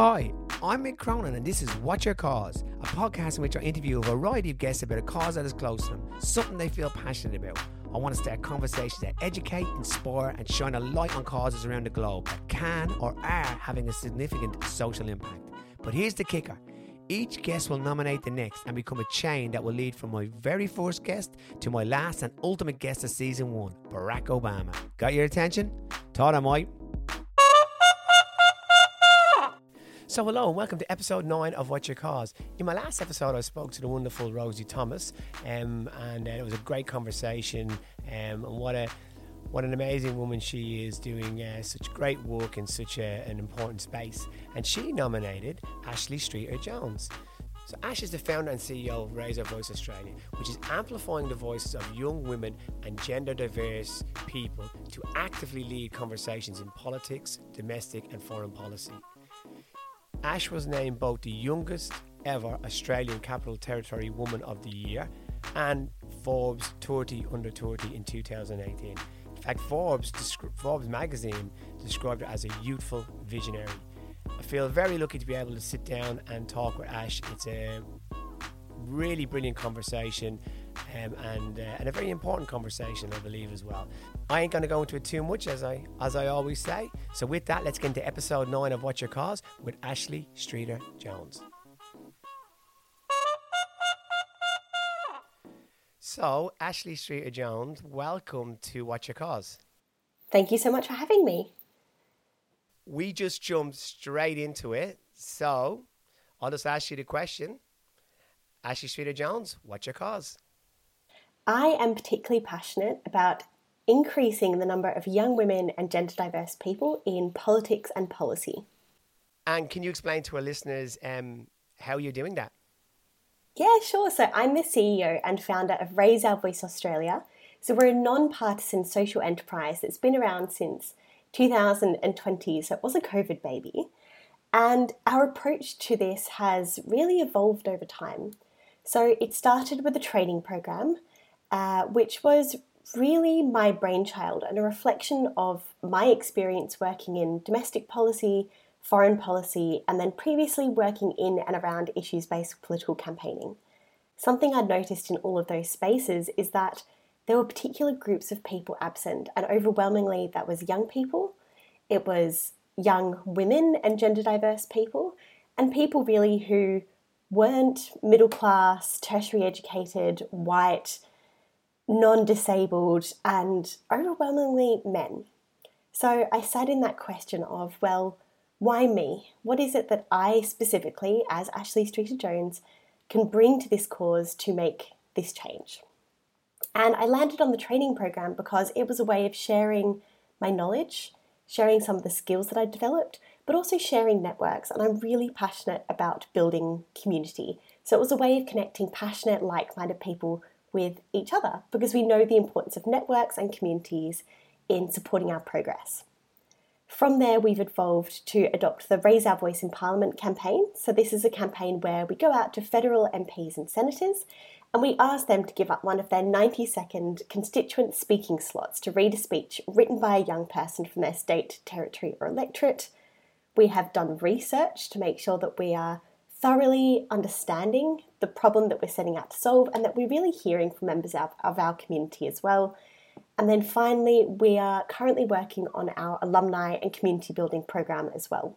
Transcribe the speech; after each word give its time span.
Hi, 0.00 0.32
I'm 0.62 0.84
Mick 0.84 0.96
Cronin, 0.96 1.34
and 1.34 1.44
this 1.44 1.60
is 1.60 1.68
What's 1.78 2.04
Your 2.04 2.14
Cause, 2.14 2.62
a 2.80 2.86
podcast 2.86 3.38
in 3.38 3.42
which 3.42 3.56
I 3.56 3.60
interview 3.62 3.98
a 3.98 4.02
variety 4.02 4.50
of 4.50 4.58
guests 4.58 4.84
about 4.84 5.00
a 5.00 5.02
cause 5.02 5.34
that 5.34 5.44
is 5.44 5.52
close 5.52 5.82
to 5.88 5.94
them, 5.94 6.08
something 6.20 6.56
they 6.56 6.68
feel 6.68 6.88
passionate 6.88 7.34
about. 7.34 7.58
I 7.92 7.98
want 7.98 8.14
to 8.14 8.22
start 8.22 8.40
conversations 8.40 9.00
that 9.00 9.14
educate, 9.20 9.66
inspire, 9.76 10.36
and 10.38 10.48
shine 10.48 10.76
a 10.76 10.78
light 10.78 11.16
on 11.16 11.24
causes 11.24 11.66
around 11.66 11.86
the 11.86 11.90
globe 11.90 12.26
that 12.26 12.46
can 12.46 12.92
or 13.00 13.12
are 13.24 13.58
having 13.60 13.88
a 13.88 13.92
significant 13.92 14.62
social 14.62 15.08
impact. 15.08 15.50
But 15.82 15.94
here's 15.94 16.14
the 16.14 16.22
kicker 16.22 16.56
each 17.08 17.42
guest 17.42 17.68
will 17.68 17.78
nominate 17.78 18.22
the 18.22 18.30
next 18.30 18.62
and 18.66 18.76
become 18.76 19.00
a 19.00 19.04
chain 19.10 19.50
that 19.50 19.64
will 19.64 19.74
lead 19.74 19.96
from 19.96 20.12
my 20.12 20.30
very 20.40 20.68
first 20.68 21.02
guest 21.02 21.34
to 21.58 21.72
my 21.72 21.82
last 21.82 22.22
and 22.22 22.32
ultimate 22.44 22.78
guest 22.78 23.02
of 23.02 23.10
season 23.10 23.50
one, 23.50 23.74
Barack 23.90 24.26
Obama. 24.26 24.72
Got 24.96 25.14
your 25.14 25.24
attention? 25.24 25.72
Thought 26.14 26.36
I 26.36 26.40
might. 26.40 26.68
So, 30.10 30.24
hello 30.24 30.48
and 30.48 30.56
welcome 30.56 30.78
to 30.78 30.90
episode 30.90 31.26
9 31.26 31.52
of 31.52 31.68
What's 31.68 31.86
Your 31.86 31.94
Cause. 31.94 32.32
In 32.58 32.64
my 32.64 32.72
last 32.72 33.02
episode, 33.02 33.36
I 33.36 33.42
spoke 33.42 33.72
to 33.72 33.82
the 33.82 33.88
wonderful 33.88 34.32
Rosie 34.32 34.64
Thomas, 34.64 35.12
um, 35.44 35.90
and 36.00 36.26
uh, 36.26 36.30
it 36.30 36.42
was 36.42 36.54
a 36.54 36.58
great 36.58 36.86
conversation. 36.86 37.70
Um, 37.70 37.78
and 38.08 38.42
what 38.42 38.74
a 38.74 38.88
what 39.50 39.64
an 39.64 39.74
amazing 39.74 40.16
woman 40.16 40.40
she 40.40 40.86
is 40.86 40.98
doing 40.98 41.42
uh, 41.42 41.60
such 41.60 41.92
great 41.92 42.18
work 42.22 42.56
in 42.56 42.66
such 42.66 42.96
a, 42.96 43.22
an 43.28 43.38
important 43.38 43.82
space. 43.82 44.26
And 44.56 44.64
she 44.64 44.92
nominated 44.92 45.60
Ashleigh 45.84 46.18
Streeter 46.22 46.56
Jones. 46.56 47.10
So, 47.66 47.76
Ash 47.82 48.02
is 48.02 48.10
the 48.10 48.18
founder 48.18 48.50
and 48.50 48.58
CEO 48.58 49.04
of 49.04 49.14
Raise 49.14 49.38
Our 49.38 49.44
Voice 49.44 49.70
Australia, 49.70 50.14
which 50.38 50.48
is 50.48 50.58
amplifying 50.70 51.28
the 51.28 51.34
voices 51.34 51.74
of 51.74 51.84
young 51.94 52.22
women 52.22 52.56
and 52.82 52.98
gender 53.02 53.34
diverse 53.34 54.02
people 54.26 54.70
to 54.90 55.02
actively 55.16 55.64
lead 55.64 55.92
conversations 55.92 56.60
in 56.60 56.68
politics, 56.70 57.40
domestic, 57.52 58.10
and 58.10 58.22
foreign 58.22 58.50
policy. 58.50 58.94
Ash 60.24 60.50
was 60.50 60.66
named 60.66 60.98
both 60.98 61.22
the 61.22 61.30
youngest 61.30 61.92
ever 62.24 62.58
Australian 62.64 63.20
Capital 63.20 63.56
Territory 63.56 64.10
Woman 64.10 64.42
of 64.42 64.62
the 64.62 64.70
Year 64.70 65.08
and 65.54 65.90
Forbes 66.24 66.74
30 66.80 67.26
Under 67.32 67.50
30 67.50 67.94
in 67.94 68.04
2018. 68.04 68.90
In 68.90 68.96
fact, 69.42 69.60
Forbes, 69.60 70.10
Forbes 70.56 70.88
magazine 70.88 71.50
described 71.80 72.22
her 72.22 72.26
as 72.26 72.44
a 72.44 72.48
youthful 72.62 73.06
visionary. 73.24 73.68
I 74.28 74.42
feel 74.42 74.68
very 74.68 74.98
lucky 74.98 75.18
to 75.18 75.26
be 75.26 75.34
able 75.34 75.54
to 75.54 75.60
sit 75.60 75.84
down 75.84 76.20
and 76.28 76.48
talk 76.48 76.78
with 76.78 76.88
Ash. 76.88 77.20
It's 77.32 77.46
a 77.46 77.80
really 78.76 79.24
brilliant 79.24 79.56
conversation 79.56 80.40
um, 80.94 81.14
and, 81.24 81.58
uh, 81.58 81.62
and 81.78 81.88
a 81.88 81.92
very 81.92 82.10
important 82.10 82.48
conversation, 82.48 83.12
I 83.12 83.18
believe, 83.18 83.52
as 83.52 83.64
well. 83.64 83.88
I 84.30 84.40
ain't 84.40 84.52
going 84.52 84.62
to 84.62 84.68
go 84.68 84.80
into 84.80 84.96
it 84.96 85.04
too 85.04 85.22
much, 85.22 85.46
as 85.46 85.62
I 85.62 85.84
as 86.00 86.16
I 86.16 86.26
always 86.26 86.58
say. 86.58 86.90
So 87.14 87.26
with 87.26 87.44
that, 87.46 87.64
let's 87.64 87.78
get 87.78 87.88
into 87.88 88.06
episode 88.06 88.48
nine 88.48 88.72
of 88.72 88.82
What's 88.82 89.00
Your 89.00 89.08
Cause 89.08 89.42
with 89.62 89.80
Ashleigh 89.82 90.26
Streeter 90.34 90.78
Jones. 90.98 91.42
So, 96.00 96.52
Ashleigh 96.60 96.96
Streeter 96.96 97.30
Jones, 97.30 97.82
welcome 97.82 98.56
to 98.62 98.84
What's 98.84 99.08
Your 99.08 99.14
Cause. 99.14 99.58
Thank 100.32 100.50
you 100.50 100.58
so 100.58 100.72
much 100.72 100.86
for 100.86 100.94
having 100.94 101.24
me. 101.24 101.52
We 102.86 103.12
just 103.12 103.42
jumped 103.42 103.76
straight 103.76 104.38
into 104.38 104.72
it. 104.72 104.98
So, 105.14 105.84
I'll 106.40 106.50
just 106.50 106.66
ask 106.66 106.90
you 106.90 106.96
the 106.96 107.04
question 107.04 107.58
Ashleigh 108.64 108.88
Streeter 108.88 109.12
Jones, 109.12 109.58
what's 109.62 109.86
your 109.86 109.92
cause? 109.92 110.38
I 111.48 111.78
am 111.80 111.94
particularly 111.94 112.44
passionate 112.44 113.00
about 113.06 113.44
increasing 113.86 114.58
the 114.58 114.66
number 114.66 114.90
of 114.90 115.06
young 115.06 115.34
women 115.34 115.70
and 115.78 115.90
gender 115.90 116.14
diverse 116.14 116.54
people 116.54 117.02
in 117.06 117.32
politics 117.32 117.90
and 117.96 118.10
policy. 118.10 118.66
And 119.46 119.70
can 119.70 119.82
you 119.82 119.88
explain 119.88 120.22
to 120.24 120.36
our 120.36 120.42
listeners 120.42 120.98
um, 121.02 121.46
how 121.80 121.96
you're 121.96 122.12
doing 122.12 122.34
that? 122.34 122.52
Yeah, 123.56 123.78
sure. 123.82 124.10
So 124.10 124.30
I'm 124.34 124.54
the 124.54 124.62
CEO 124.62 125.20
and 125.24 125.42
founder 125.42 125.78
of 125.80 125.96
Raise 125.96 126.22
Our 126.22 126.36
Voice 126.36 126.62
Australia. 126.62 127.22
So 127.62 127.72
we're 127.72 127.86
a 127.86 127.94
non-partisan 127.94 128.84
social 128.84 129.22
enterprise 129.22 129.80
that's 129.80 129.96
been 129.96 130.14
around 130.14 130.50
since 130.50 130.92
2020, 131.32 132.60
so 132.60 132.74
it 132.74 132.82
was 132.82 132.94
a 132.94 133.00
COVID 133.00 133.40
baby. 133.42 133.86
And 134.52 134.92
our 135.06 135.24
approach 135.24 135.78
to 135.78 135.96
this 135.96 136.28
has 136.36 136.78
really 136.86 137.20
evolved 137.20 137.66
over 137.66 137.86
time. 137.86 138.32
So 138.84 139.16
it 139.18 139.34
started 139.34 139.82
with 139.82 139.96
a 139.96 140.00
training 140.00 140.42
program, 140.42 140.96
uh, 141.50 141.84
which 141.84 142.22
was 142.22 142.56
really 142.96 143.42
my 143.42 143.70
brainchild 143.72 144.44
and 144.48 144.58
a 144.58 144.62
reflection 144.62 145.32
of 145.36 145.62
my 145.82 146.06
experience 146.06 146.80
working 146.80 147.16
in 147.16 147.42
domestic 147.44 147.88
policy, 147.88 148.48
foreign 148.80 149.18
policy, 149.18 149.82
and 149.86 150.00
then 150.00 150.12
previously 150.12 150.68
working 150.68 151.12
in 151.18 151.38
and 151.46 151.56
around 151.56 151.90
issues 151.94 152.26
based 152.26 152.60
political 152.62 152.94
campaigning. 152.94 153.56
Something 154.16 154.54
I'd 154.54 154.68
noticed 154.68 155.10
in 155.10 155.16
all 155.18 155.38
of 155.38 155.46
those 155.46 155.70
spaces 155.70 156.30
is 156.36 156.50
that 156.50 156.82
there 157.26 157.36
were 157.36 157.44
particular 157.44 157.92
groups 157.92 158.32
of 158.32 158.42
people 158.42 158.76
absent, 158.80 159.28
and 159.36 159.44
overwhelmingly 159.46 160.30
that 160.32 160.48
was 160.48 160.68
young 160.68 160.86
people, 160.86 161.34
it 161.90 162.06
was 162.06 162.52
young 162.76 163.20
women 163.24 163.76
and 163.84 163.98
gender 163.98 164.22
diverse 164.22 164.64
people, 164.64 165.14
and 165.58 165.72
people 165.72 166.04
really 166.04 166.38
who 166.38 166.82
weren't 167.30 167.90
middle 168.02 168.28
class, 168.28 168.98
tertiary 169.00 169.42
educated, 169.42 170.26
white, 170.30 171.00
non 171.88 172.24
disabled, 172.24 173.12
and 173.24 173.76
overwhelmingly 173.90 174.82
men. 174.84 175.24
So 175.92 176.28
I 176.30 176.42
sat 176.42 176.68
in 176.68 176.80
that 176.82 176.98
question 176.98 177.42
of, 177.42 177.76
well, 177.80 178.18
why 178.58 178.86
me? 178.86 179.30
What 179.42 179.58
is 179.58 179.74
it 179.74 179.88
that 179.88 180.06
I 180.12 180.42
specifically, 180.42 181.22
as 181.30 181.48
Ashleigh 181.50 181.88
Streeter 181.88 182.16
Jones, 182.16 182.60
can 183.08 183.26
bring 183.26 183.60
to 183.60 183.68
this 183.68 183.86
cause 183.86 184.34
to 184.36 184.52
make 184.52 184.92
this 185.16 185.32
change? 185.32 185.82
And 186.74 186.94
I 186.94 187.06
landed 187.06 187.40
on 187.40 187.50
the 187.50 187.56
training 187.56 187.96
program 187.96 188.34
because 188.34 188.70
it 188.76 188.86
was 188.86 189.00
a 189.00 189.04
way 189.04 189.26
of 189.26 189.34
sharing 189.34 190.02
my 190.40 190.50
knowledge, 190.50 191.14
sharing 191.46 191.80
some 191.80 191.96
of 191.96 192.02
the 192.02 192.10
skills 192.10 192.48
that 192.48 192.58
I 192.58 192.66
developed, 192.66 193.18
but 193.46 193.56
also 193.56 193.78
sharing 193.78 194.22
networks. 194.22 194.70
And 194.70 194.82
I'm 194.82 195.00
really 195.00 195.30
passionate 195.30 195.84
about 195.88 196.26
building 196.34 196.84
community. 197.00 197.58
So 197.82 197.96
it 197.96 198.00
was 198.00 198.12
a 198.12 198.16
way 198.16 198.38
of 198.38 198.46
connecting 198.46 198.90
passionate, 198.90 199.42
like 199.42 199.76
minded 199.76 200.00
people 200.00 200.42
with 200.72 201.00
each 201.12 201.32
other 201.32 201.62
because 201.70 201.94
we 201.94 202.02
know 202.02 202.24
the 202.24 202.36
importance 202.36 202.76
of 202.76 202.86
networks 202.86 203.38
and 203.38 203.52
communities 203.52 204.22
in 204.68 204.90
supporting 204.90 205.30
our 205.30 205.40
progress. 205.40 206.04
From 206.86 207.18
there, 207.18 207.38
we've 207.38 207.60
evolved 207.60 208.26
to 208.28 208.48
adopt 208.54 208.88
the 208.88 208.98
Raise 208.98 209.26
Our 209.26 209.36
Voice 209.36 209.62
in 209.62 209.70
Parliament 209.70 210.16
campaign. 210.16 210.68
So, 210.74 210.90
this 210.90 211.12
is 211.12 211.24
a 211.24 211.30
campaign 211.30 211.80
where 211.80 212.06
we 212.06 212.16
go 212.16 212.32
out 212.32 212.54
to 212.54 212.62
federal 212.62 213.10
MPs 213.12 213.58
and 213.58 213.68
senators 213.68 214.24
and 214.72 214.82
we 214.82 214.96
ask 214.98 215.26
them 215.26 215.44
to 215.44 215.54
give 215.54 215.70
up 215.70 215.82
one 215.82 215.98
of 215.98 216.08
their 216.08 216.22
90 216.22 216.66
second 216.66 217.22
constituent 217.30 217.94
speaking 217.94 218.38
slots 218.38 218.80
to 218.80 218.92
read 218.92 219.14
a 219.14 219.16
speech 219.18 219.60
written 219.66 219.98
by 219.98 220.16
a 220.16 220.24
young 220.24 220.46
person 220.46 220.84
from 220.84 221.02
their 221.02 221.14
state, 221.14 221.60
territory, 221.64 222.16
or 222.20 222.26
electorate. 222.26 222.90
We 223.56 223.68
have 223.68 223.92
done 223.92 224.18
research 224.18 224.90
to 224.90 224.98
make 224.98 225.18
sure 225.18 225.38
that 225.38 225.58
we 225.58 225.74
are 225.74 226.02
thoroughly 226.40 227.06
understanding 227.10 228.02
the 228.20 228.26
problem 228.26 228.68
that 228.68 228.80
we're 228.80 228.88
setting 228.88 229.16
out 229.16 229.30
to 229.30 229.36
solve 229.36 229.68
and 229.74 229.84
that 229.84 229.96
we're 229.96 230.08
really 230.08 230.30
hearing 230.30 230.70
from 230.70 230.86
members 230.86 231.14
of, 231.14 231.30
of 231.42 231.58
our 231.58 231.74
community 231.74 232.26
as 232.26 232.42
well. 232.42 232.76
And 233.36 233.48
then 233.48 233.62
finally, 233.62 234.24
we 234.26 234.58
are 234.58 234.84
currently 234.88 235.24
working 235.24 235.66
on 235.74 235.90
our 235.96 236.18
alumni 236.22 236.78
and 236.82 236.92
community 236.92 237.32
building 237.32 237.64
program 237.66 238.10
as 238.14 238.30
well. 238.30 238.56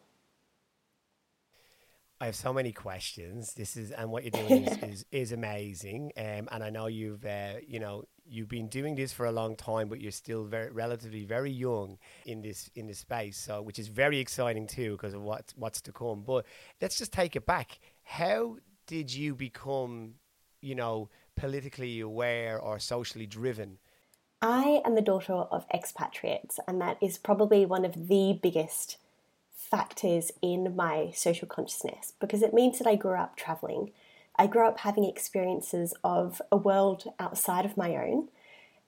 I 2.21 2.25
have 2.25 2.35
so 2.35 2.53
many 2.53 2.71
questions. 2.71 3.55
This 3.55 3.75
is 3.75 3.89
and 3.89 4.11
what 4.11 4.23
you're 4.23 4.29
doing 4.29 4.67
is, 4.67 4.77
is, 4.83 5.05
is 5.11 5.31
amazing. 5.31 6.11
Um, 6.15 6.47
and 6.51 6.63
I 6.63 6.69
know 6.69 6.85
you've 6.85 7.25
uh, 7.25 7.53
you 7.67 7.79
know 7.79 8.03
you've 8.27 8.47
been 8.47 8.67
doing 8.67 8.93
this 8.93 9.11
for 9.11 9.25
a 9.25 9.31
long 9.31 9.55
time, 9.55 9.89
but 9.89 9.99
you're 9.99 10.11
still 10.11 10.43
very 10.43 10.69
relatively 10.69 11.25
very 11.25 11.49
young 11.49 11.97
in 12.27 12.43
this 12.43 12.69
in 12.75 12.85
this 12.85 12.99
space. 12.99 13.39
So 13.39 13.63
which 13.63 13.79
is 13.79 13.87
very 13.87 14.19
exciting 14.19 14.67
too 14.67 14.91
because 14.91 15.15
of 15.15 15.23
what 15.23 15.51
what's 15.55 15.81
to 15.81 15.91
come. 15.91 16.21
But 16.21 16.45
let's 16.79 16.99
just 16.99 17.11
take 17.11 17.35
it 17.35 17.47
back. 17.47 17.79
How 18.03 18.57
did 18.85 19.11
you 19.11 19.33
become 19.33 20.13
you 20.61 20.75
know 20.75 21.09
politically 21.35 22.01
aware 22.01 22.59
or 22.59 22.77
socially 22.77 23.25
driven? 23.25 23.79
I 24.43 24.81
am 24.85 24.93
the 24.93 25.01
daughter 25.01 25.33
of 25.33 25.65
expatriates, 25.73 26.59
and 26.67 26.79
that 26.81 26.97
is 27.01 27.17
probably 27.17 27.65
one 27.65 27.83
of 27.83 28.09
the 28.09 28.39
biggest 28.43 28.97
factors 29.71 30.31
in 30.41 30.75
my 30.75 31.11
social 31.15 31.47
consciousness 31.47 32.13
because 32.19 32.43
it 32.43 32.53
means 32.53 32.77
that 32.77 32.87
I 32.87 32.95
grew 32.95 33.17
up 33.17 33.37
traveling. 33.37 33.91
I 34.35 34.45
grew 34.45 34.67
up 34.67 34.79
having 34.79 35.05
experiences 35.05 35.93
of 36.03 36.41
a 36.51 36.57
world 36.57 37.05
outside 37.19 37.65
of 37.65 37.77
my 37.77 37.95
own, 37.95 38.27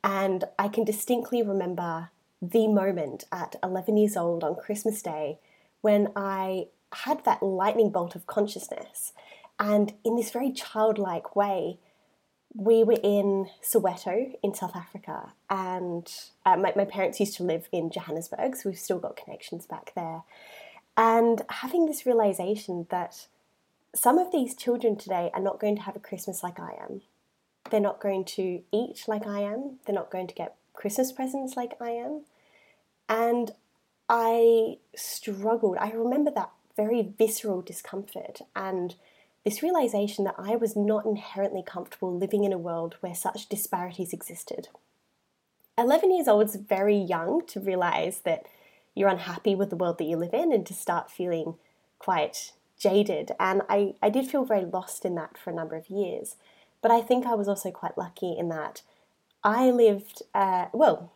and 0.03 0.43
I 0.59 0.67
can 0.67 0.83
distinctly 0.83 1.41
remember 1.41 2.09
the 2.41 2.67
moment 2.67 3.23
at 3.31 3.55
11 3.63 3.95
years 3.95 4.17
old 4.17 4.43
on 4.43 4.55
Christmas 4.55 5.01
Day 5.01 5.39
when 5.81 6.11
I 6.15 6.67
had 6.91 7.23
that 7.23 7.41
lightning 7.41 7.89
bolt 7.89 8.15
of 8.15 8.27
consciousness. 8.27 9.13
And 9.59 9.93
in 10.03 10.17
this 10.17 10.31
very 10.31 10.51
childlike 10.51 11.35
way, 11.35 11.79
we 12.53 12.83
were 12.83 12.99
in 13.01 13.49
Soweto 13.63 14.33
in 14.43 14.53
South 14.53 14.75
Africa, 14.75 15.33
and 15.49 16.11
uh, 16.45 16.55
my, 16.57 16.73
my 16.75 16.85
parents 16.85 17.19
used 17.19 17.35
to 17.37 17.43
live 17.43 17.67
in 17.71 17.89
Johannesburg, 17.89 18.55
so 18.55 18.69
we've 18.69 18.77
still 18.77 18.99
got 18.99 19.15
connections 19.15 19.65
back 19.65 19.91
there. 19.95 20.21
And 20.95 21.41
having 21.49 21.85
this 21.85 22.05
realization 22.05 22.87
that 22.89 23.27
some 23.95 24.17
of 24.17 24.31
these 24.31 24.55
children 24.55 24.95
today 24.95 25.31
are 25.33 25.41
not 25.41 25.59
going 25.59 25.75
to 25.75 25.81
have 25.83 25.95
a 25.95 25.99
Christmas 25.99 26.43
like 26.43 26.59
I 26.59 26.77
am. 26.81 27.01
They're 27.69 27.79
not 27.79 28.01
going 28.01 28.25
to 28.25 28.61
eat 28.71 29.03
like 29.07 29.25
I 29.25 29.41
am. 29.41 29.79
They're 29.85 29.95
not 29.95 30.11
going 30.11 30.27
to 30.27 30.35
get 30.35 30.55
Christmas 30.73 31.11
presents 31.11 31.55
like 31.55 31.73
I 31.79 31.91
am. 31.91 32.21
And 33.07 33.51
I 34.09 34.77
struggled. 34.95 35.77
I 35.79 35.91
remember 35.91 36.31
that 36.31 36.51
very 36.75 37.01
visceral 37.01 37.61
discomfort 37.61 38.41
and 38.55 38.95
this 39.43 39.61
realization 39.61 40.23
that 40.25 40.35
I 40.37 40.55
was 40.55 40.75
not 40.75 41.05
inherently 41.05 41.63
comfortable 41.65 42.15
living 42.15 42.43
in 42.43 42.53
a 42.53 42.57
world 42.57 42.95
where 43.01 43.15
such 43.15 43.49
disparities 43.49 44.13
existed. 44.13 44.69
11 45.77 46.11
years 46.11 46.27
old 46.27 46.45
is 46.45 46.55
very 46.55 46.97
young 46.97 47.45
to 47.47 47.59
realize 47.59 48.19
that 48.19 48.45
you're 48.95 49.09
unhappy 49.09 49.55
with 49.55 49.69
the 49.69 49.75
world 49.75 49.97
that 49.97 50.05
you 50.05 50.17
live 50.17 50.33
in 50.33 50.51
and 50.51 50.65
to 50.65 50.73
start 50.73 51.11
feeling 51.11 51.55
quite 51.99 52.53
jaded. 52.77 53.31
And 53.39 53.61
I, 53.69 53.95
I 54.01 54.09
did 54.09 54.27
feel 54.27 54.45
very 54.45 54.65
lost 54.65 55.05
in 55.05 55.15
that 55.15 55.37
for 55.37 55.49
a 55.49 55.55
number 55.55 55.75
of 55.75 55.89
years. 55.89 56.35
But 56.81 56.91
I 56.91 57.01
think 57.01 57.25
I 57.25 57.35
was 57.35 57.47
also 57.47 57.71
quite 57.71 57.97
lucky 57.97 58.35
in 58.37 58.49
that 58.49 58.81
I 59.43 59.71
lived, 59.71 60.21
uh, 60.33 60.67
well, 60.73 61.11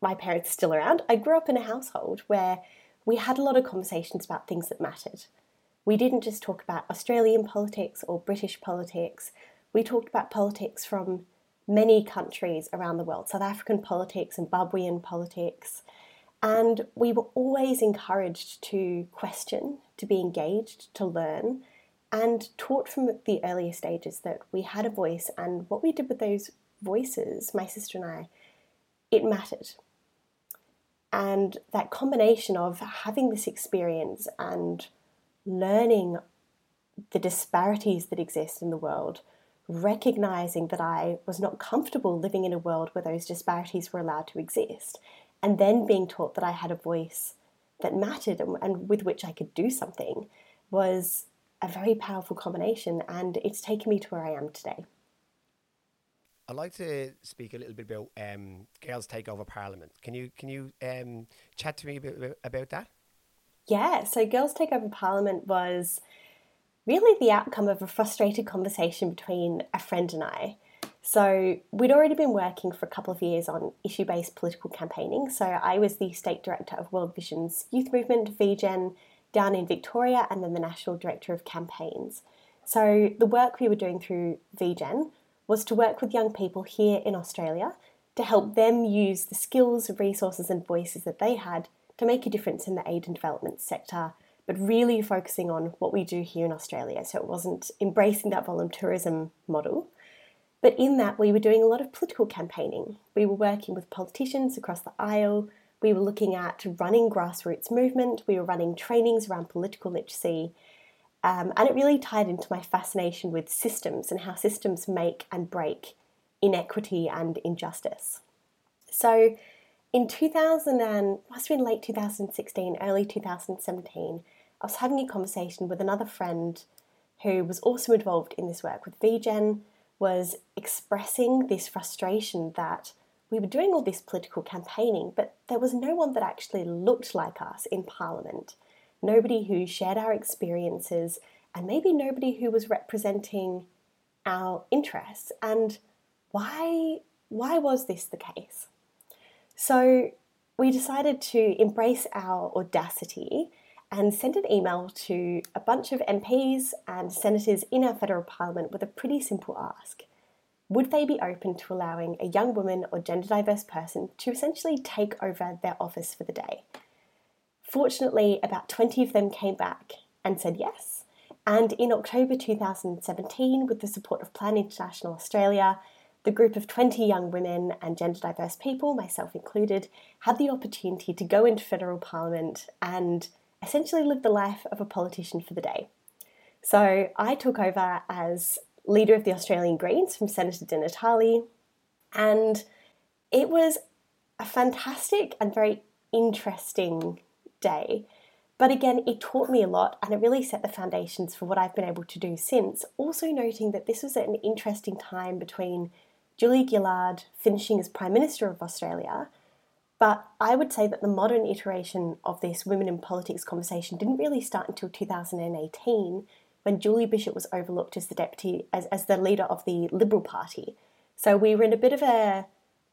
my 0.00 0.14
parents 0.14 0.50
still 0.50 0.74
around. 0.74 1.02
I 1.08 1.16
grew 1.16 1.36
up 1.36 1.48
in 1.48 1.56
a 1.56 1.62
household 1.62 2.22
where 2.26 2.60
we 3.04 3.16
had 3.16 3.38
a 3.38 3.42
lot 3.42 3.56
of 3.56 3.64
conversations 3.64 4.24
about 4.24 4.46
things 4.46 4.68
that 4.68 4.80
mattered. 4.80 5.24
We 5.84 5.96
didn't 5.96 6.22
just 6.22 6.42
talk 6.42 6.62
about 6.62 6.84
Australian 6.90 7.44
politics 7.44 8.04
or 8.06 8.20
British 8.20 8.60
politics, 8.60 9.32
we 9.72 9.82
talked 9.82 10.08
about 10.08 10.30
politics 10.30 10.84
from 10.84 11.26
many 11.66 12.02
countries 12.02 12.68
around 12.72 12.96
the 12.96 13.04
world 13.04 13.28
South 13.28 13.42
African 13.42 13.80
politics, 13.80 14.36
Zimbabwean 14.36 15.02
politics. 15.02 15.82
And 16.42 16.86
we 16.94 17.12
were 17.12 17.26
always 17.34 17.82
encouraged 17.82 18.62
to 18.64 19.08
question, 19.12 19.78
to 19.96 20.06
be 20.06 20.20
engaged, 20.20 20.92
to 20.94 21.04
learn, 21.04 21.62
and 22.12 22.48
taught 22.56 22.88
from 22.88 23.06
the 23.26 23.40
earlier 23.44 23.72
stages 23.72 24.20
that 24.20 24.40
we 24.52 24.62
had 24.62 24.86
a 24.86 24.90
voice. 24.90 25.30
And 25.36 25.68
what 25.68 25.82
we 25.82 25.92
did 25.92 26.08
with 26.08 26.20
those 26.20 26.50
voices, 26.80 27.52
my 27.54 27.66
sister 27.66 27.98
and 27.98 28.04
I, 28.04 28.28
it 29.10 29.24
mattered. 29.24 29.70
And 31.12 31.58
that 31.72 31.90
combination 31.90 32.56
of 32.56 32.80
having 32.80 33.30
this 33.30 33.46
experience 33.46 34.28
and 34.38 34.86
learning 35.44 36.18
the 37.10 37.18
disparities 37.18 38.06
that 38.06 38.20
exist 38.20 38.62
in 38.62 38.70
the 38.70 38.76
world, 38.76 39.22
recognizing 39.66 40.68
that 40.68 40.80
I 40.80 41.18
was 41.26 41.40
not 41.40 41.58
comfortable 41.58 42.18
living 42.18 42.44
in 42.44 42.52
a 42.52 42.58
world 42.58 42.90
where 42.92 43.02
those 43.02 43.24
disparities 43.24 43.92
were 43.92 44.00
allowed 44.00 44.28
to 44.28 44.38
exist, 44.38 44.98
and 45.42 45.58
then 45.58 45.86
being 45.86 46.06
taught 46.06 46.34
that 46.34 46.44
I 46.44 46.50
had 46.50 46.70
a 46.70 46.76
voice 46.76 47.34
that 47.80 47.94
mattered 47.94 48.40
and, 48.40 48.56
and 48.60 48.88
with 48.88 49.04
which 49.04 49.24
I 49.24 49.32
could 49.32 49.54
do 49.54 49.70
something 49.70 50.28
was 50.70 51.26
a 51.62 51.68
very 51.68 51.94
powerful 51.94 52.36
combination, 52.36 53.02
and 53.08 53.36
it's 53.38 53.60
taken 53.60 53.90
me 53.90 53.98
to 53.98 54.08
where 54.08 54.24
I 54.24 54.32
am 54.32 54.50
today. 54.50 54.84
I'd 56.48 56.56
like 56.56 56.74
to 56.76 57.12
speak 57.22 57.52
a 57.52 57.58
little 57.58 57.74
bit 57.74 57.90
about 57.90 58.10
um, 58.16 58.66
girls 58.80 59.06
take 59.06 59.28
over 59.28 59.44
Parliament. 59.44 59.92
Can 60.02 60.14
you 60.14 60.30
can 60.38 60.48
you 60.48 60.72
um, 60.82 61.26
chat 61.56 61.76
to 61.78 61.86
me 61.86 61.96
a 61.96 62.00
bit 62.00 62.38
about 62.42 62.70
that? 62.70 62.88
Yeah, 63.66 64.04
so 64.04 64.24
Girls 64.24 64.54
Take 64.54 64.72
Over 64.72 64.88
Parliament 64.88 65.46
was 65.46 66.00
really 66.86 67.18
the 67.20 67.30
outcome 67.30 67.68
of 67.68 67.82
a 67.82 67.86
frustrated 67.86 68.46
conversation 68.46 69.10
between 69.10 69.62
a 69.74 69.78
friend 69.78 70.10
and 70.14 70.24
I. 70.24 70.56
So, 71.10 71.58
we'd 71.70 71.90
already 71.90 72.14
been 72.14 72.34
working 72.34 72.70
for 72.70 72.84
a 72.84 72.90
couple 72.90 73.14
of 73.14 73.22
years 73.22 73.48
on 73.48 73.72
issue 73.82 74.04
based 74.04 74.34
political 74.34 74.68
campaigning. 74.68 75.30
So, 75.30 75.46
I 75.46 75.78
was 75.78 75.96
the 75.96 76.12
state 76.12 76.42
director 76.42 76.76
of 76.76 76.92
World 76.92 77.14
Vision's 77.14 77.64
youth 77.70 77.90
movement, 77.94 78.38
VGen, 78.38 78.94
down 79.32 79.54
in 79.54 79.66
Victoria, 79.66 80.26
and 80.28 80.42
then 80.42 80.52
the 80.52 80.60
national 80.60 80.98
director 80.98 81.32
of 81.32 81.46
campaigns. 81.46 82.20
So, 82.66 83.14
the 83.18 83.24
work 83.24 83.58
we 83.58 83.70
were 83.70 83.74
doing 83.74 83.98
through 83.98 84.36
VGen 84.54 85.10
was 85.46 85.64
to 85.64 85.74
work 85.74 86.02
with 86.02 86.12
young 86.12 86.30
people 86.30 86.64
here 86.64 87.00
in 87.06 87.14
Australia 87.14 87.72
to 88.16 88.22
help 88.22 88.54
them 88.54 88.84
use 88.84 89.24
the 89.24 89.34
skills, 89.34 89.90
resources, 89.98 90.50
and 90.50 90.66
voices 90.66 91.04
that 91.04 91.20
they 91.20 91.36
had 91.36 91.70
to 91.96 92.04
make 92.04 92.26
a 92.26 92.30
difference 92.30 92.68
in 92.68 92.74
the 92.74 92.86
aid 92.86 93.06
and 93.06 93.14
development 93.14 93.62
sector, 93.62 94.12
but 94.46 94.60
really 94.60 95.00
focusing 95.00 95.50
on 95.50 95.72
what 95.78 95.94
we 95.94 96.04
do 96.04 96.20
here 96.20 96.44
in 96.44 96.52
Australia. 96.52 97.02
So 97.02 97.18
it 97.18 97.26
wasn't 97.26 97.70
embracing 97.80 98.30
that 98.32 98.44
volunteerism 98.44 99.30
model. 99.46 99.88
But 100.60 100.78
in 100.78 100.96
that, 100.98 101.18
we 101.18 101.32
were 101.32 101.38
doing 101.38 101.62
a 101.62 101.66
lot 101.66 101.80
of 101.80 101.92
political 101.92 102.26
campaigning. 102.26 102.96
We 103.14 103.26
were 103.26 103.34
working 103.34 103.74
with 103.74 103.90
politicians 103.90 104.56
across 104.56 104.80
the 104.80 104.92
aisle. 104.98 105.48
We 105.80 105.92
were 105.92 106.00
looking 106.00 106.34
at 106.34 106.66
running 106.78 107.08
grassroots 107.08 107.70
movement. 107.70 108.22
We 108.26 108.36
were 108.36 108.44
running 108.44 108.74
trainings 108.74 109.28
around 109.28 109.48
political 109.48 109.92
literacy. 109.92 110.52
Um, 111.22 111.52
and 111.56 111.68
it 111.68 111.74
really 111.74 111.98
tied 111.98 112.28
into 112.28 112.48
my 112.50 112.60
fascination 112.60 113.30
with 113.30 113.48
systems 113.48 114.10
and 114.10 114.20
how 114.20 114.34
systems 114.34 114.88
make 114.88 115.26
and 115.30 115.50
break 115.50 115.94
inequity 116.42 117.08
and 117.08 117.38
injustice. 117.38 118.20
So 118.90 119.36
in 119.92 120.08
2000 120.08 120.80
and 120.80 121.18
must 121.30 121.48
have 121.48 121.58
been 121.58 121.64
late 121.64 121.82
2016, 121.82 122.76
early 122.80 123.04
2017, 123.04 124.20
I 124.60 124.66
was 124.66 124.76
having 124.76 124.98
a 124.98 125.06
conversation 125.06 125.68
with 125.68 125.80
another 125.80 126.04
friend 126.04 126.62
who 127.22 127.44
was 127.44 127.60
also 127.60 127.92
involved 127.92 128.34
in 128.36 128.48
this 128.48 128.62
work 128.62 128.84
with 128.84 128.98
VGen, 129.00 129.60
was 129.98 130.36
expressing 130.56 131.46
this 131.46 131.68
frustration 131.68 132.52
that 132.56 132.92
we 133.30 133.38
were 133.38 133.46
doing 133.46 133.70
all 133.70 133.82
this 133.82 134.00
political 134.00 134.42
campaigning, 134.42 135.12
but 135.14 135.34
there 135.48 135.58
was 135.58 135.74
no 135.74 135.94
one 135.94 136.12
that 136.14 136.22
actually 136.22 136.64
looked 136.64 137.14
like 137.14 137.42
us 137.42 137.66
in 137.66 137.82
Parliament. 137.82 138.54
Nobody 139.02 139.44
who 139.44 139.66
shared 139.66 139.98
our 139.98 140.12
experiences, 140.12 141.18
and 141.54 141.66
maybe 141.66 141.92
nobody 141.92 142.40
who 142.40 142.50
was 142.50 142.70
representing 142.70 143.64
our 144.24 144.64
interests. 144.70 145.32
And 145.42 145.78
why, 146.30 146.98
why 147.28 147.58
was 147.58 147.86
this 147.86 148.04
the 148.04 148.16
case? 148.16 148.68
So 149.56 150.12
we 150.56 150.70
decided 150.70 151.20
to 151.20 151.60
embrace 151.60 152.06
our 152.12 152.52
audacity 152.56 153.50
and 153.90 154.12
send 154.12 154.36
an 154.36 154.50
email 154.50 154.90
to 154.94 155.42
a 155.54 155.60
bunch 155.60 155.92
of 155.92 156.00
MPs 156.00 156.72
and 156.86 157.12
senators 157.12 157.64
in 157.70 157.84
our 157.84 157.94
federal 157.94 158.22
parliament 158.22 158.70
with 158.70 158.82
a 158.82 158.86
pretty 158.86 159.20
simple 159.20 159.56
ask. 159.58 160.02
Would 160.68 160.90
they 160.90 161.06
be 161.06 161.18
open 161.20 161.56
to 161.56 161.72
allowing 161.72 162.16
a 162.20 162.26
young 162.26 162.52
woman 162.52 162.84
or 162.92 162.98
gender 162.98 163.26
diverse 163.26 163.64
person 163.64 164.10
to 164.18 164.30
essentially 164.30 164.76
take 164.76 165.14
over 165.22 165.58
their 165.62 165.76
office 165.80 166.14
for 166.14 166.24
the 166.24 166.32
day? 166.32 166.62
Fortunately, 167.62 168.38
about 168.42 168.68
20 168.68 169.02
of 169.02 169.12
them 169.14 169.30
came 169.30 169.54
back 169.54 169.92
and 170.24 170.38
said 170.38 170.56
yes. 170.58 171.04
And 171.46 171.72
in 171.74 171.92
October 171.92 172.36
2017, 172.36 173.66
with 173.66 173.80
the 173.80 173.86
support 173.86 174.20
of 174.20 174.34
Plan 174.34 174.58
International 174.58 175.14
Australia, 175.14 175.78
the 176.24 176.30
group 176.30 176.56
of 176.56 176.66
20 176.66 177.06
young 177.06 177.30
women 177.30 177.72
and 177.80 177.96
gender 177.96 178.20
diverse 178.20 178.56
people, 178.56 178.94
myself 178.94 179.34
included, 179.34 179.88
had 180.20 180.36
the 180.36 180.50
opportunity 180.50 181.14
to 181.14 181.24
go 181.24 181.46
into 181.46 181.64
federal 181.64 181.96
parliament 181.96 182.66
and 182.82 183.28
essentially 183.62 184.02
lived 184.02 184.22
the 184.22 184.30
life 184.30 184.66
of 184.70 184.80
a 184.80 184.84
politician 184.84 185.40
for 185.40 185.54
the 185.54 185.60
day. 185.60 185.88
So 186.62 187.10
I 187.16 187.34
took 187.34 187.58
over 187.58 188.02
as 188.08 188.58
leader 188.86 189.14
of 189.14 189.24
the 189.24 189.32
Australian 189.32 189.76
Greens 189.76 190.16
from 190.16 190.28
Senator 190.28 190.64
Di 190.64 190.78
Natale, 190.78 191.44
and 192.12 192.64
it 193.30 193.48
was 193.48 193.78
a 194.38 194.44
fantastic 194.44 195.36
and 195.40 195.54
very 195.54 195.82
interesting 196.12 197.20
day. 197.60 198.06
But 198.56 198.72
again, 198.72 199.02
it 199.06 199.20
taught 199.20 199.50
me 199.50 199.62
a 199.62 199.68
lot 199.68 199.98
and 200.02 200.12
it 200.12 200.20
really 200.20 200.42
set 200.42 200.62
the 200.62 200.68
foundations 200.68 201.34
for 201.34 201.44
what 201.44 201.58
I've 201.58 201.74
been 201.74 201.88
able 201.88 202.04
to 202.04 202.18
do 202.18 202.36
since. 202.36 202.84
Also, 202.96 203.28
noting 203.28 203.70
that 203.70 203.86
this 203.86 204.02
was 204.02 204.16
an 204.16 204.34
interesting 204.36 204.96
time 204.96 205.38
between 205.38 205.90
Julia 206.36 206.66
Gillard 206.68 207.24
finishing 207.36 207.78
as 207.78 207.88
Prime 207.88 208.12
Minister 208.12 208.48
of 208.48 208.62
Australia. 208.62 209.28
But 209.98 210.26
I 210.40 210.54
would 210.54 210.72
say 210.72 210.86
that 210.86 211.00
the 211.00 211.08
modern 211.08 211.44
iteration 211.44 212.18
of 212.24 212.40
this 212.40 212.64
women 212.64 212.88
in 212.88 212.98
politics 212.98 213.42
conversation 213.42 213.98
didn't 213.98 214.18
really 214.18 214.40
start 214.40 214.68
until 214.68 214.88
2018 214.88 216.26
when 216.62 216.80
Julie 216.80 217.06
Bishop 217.06 217.34
was 217.34 217.46
overlooked 217.52 217.96
as 217.96 218.06
the 218.06 218.14
deputy, 218.14 218.66
as, 218.72 218.86
as 218.86 219.06
the 219.06 219.16
leader 219.16 219.44
of 219.44 219.64
the 219.64 219.88
Liberal 219.90 220.22
Party. 220.22 220.76
So 221.16 221.36
we 221.36 221.56
were 221.56 221.64
in 221.64 221.72
a 221.72 221.78
bit 221.78 221.92
of 221.92 222.02
a 222.02 222.46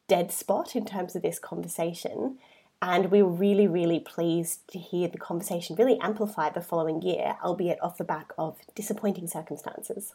dead 0.07 0.31
spot 0.31 0.75
in 0.75 0.85
terms 0.85 1.15
of 1.15 1.21
this 1.21 1.37
conversation. 1.37 2.39
And 2.81 3.11
we 3.11 3.21
were 3.21 3.29
really, 3.29 3.67
really 3.67 3.99
pleased 3.99 4.67
to 4.69 4.79
hear 4.79 5.07
the 5.07 5.17
conversation 5.17 5.75
really 5.75 5.99
amplify 5.99 6.49
the 6.49 6.61
following 6.61 7.01
year, 7.01 7.37
albeit 7.43 7.81
off 7.83 7.97
the 7.97 8.03
back 8.03 8.31
of 8.37 8.57
disappointing 8.73 9.27
circumstances 9.27 10.13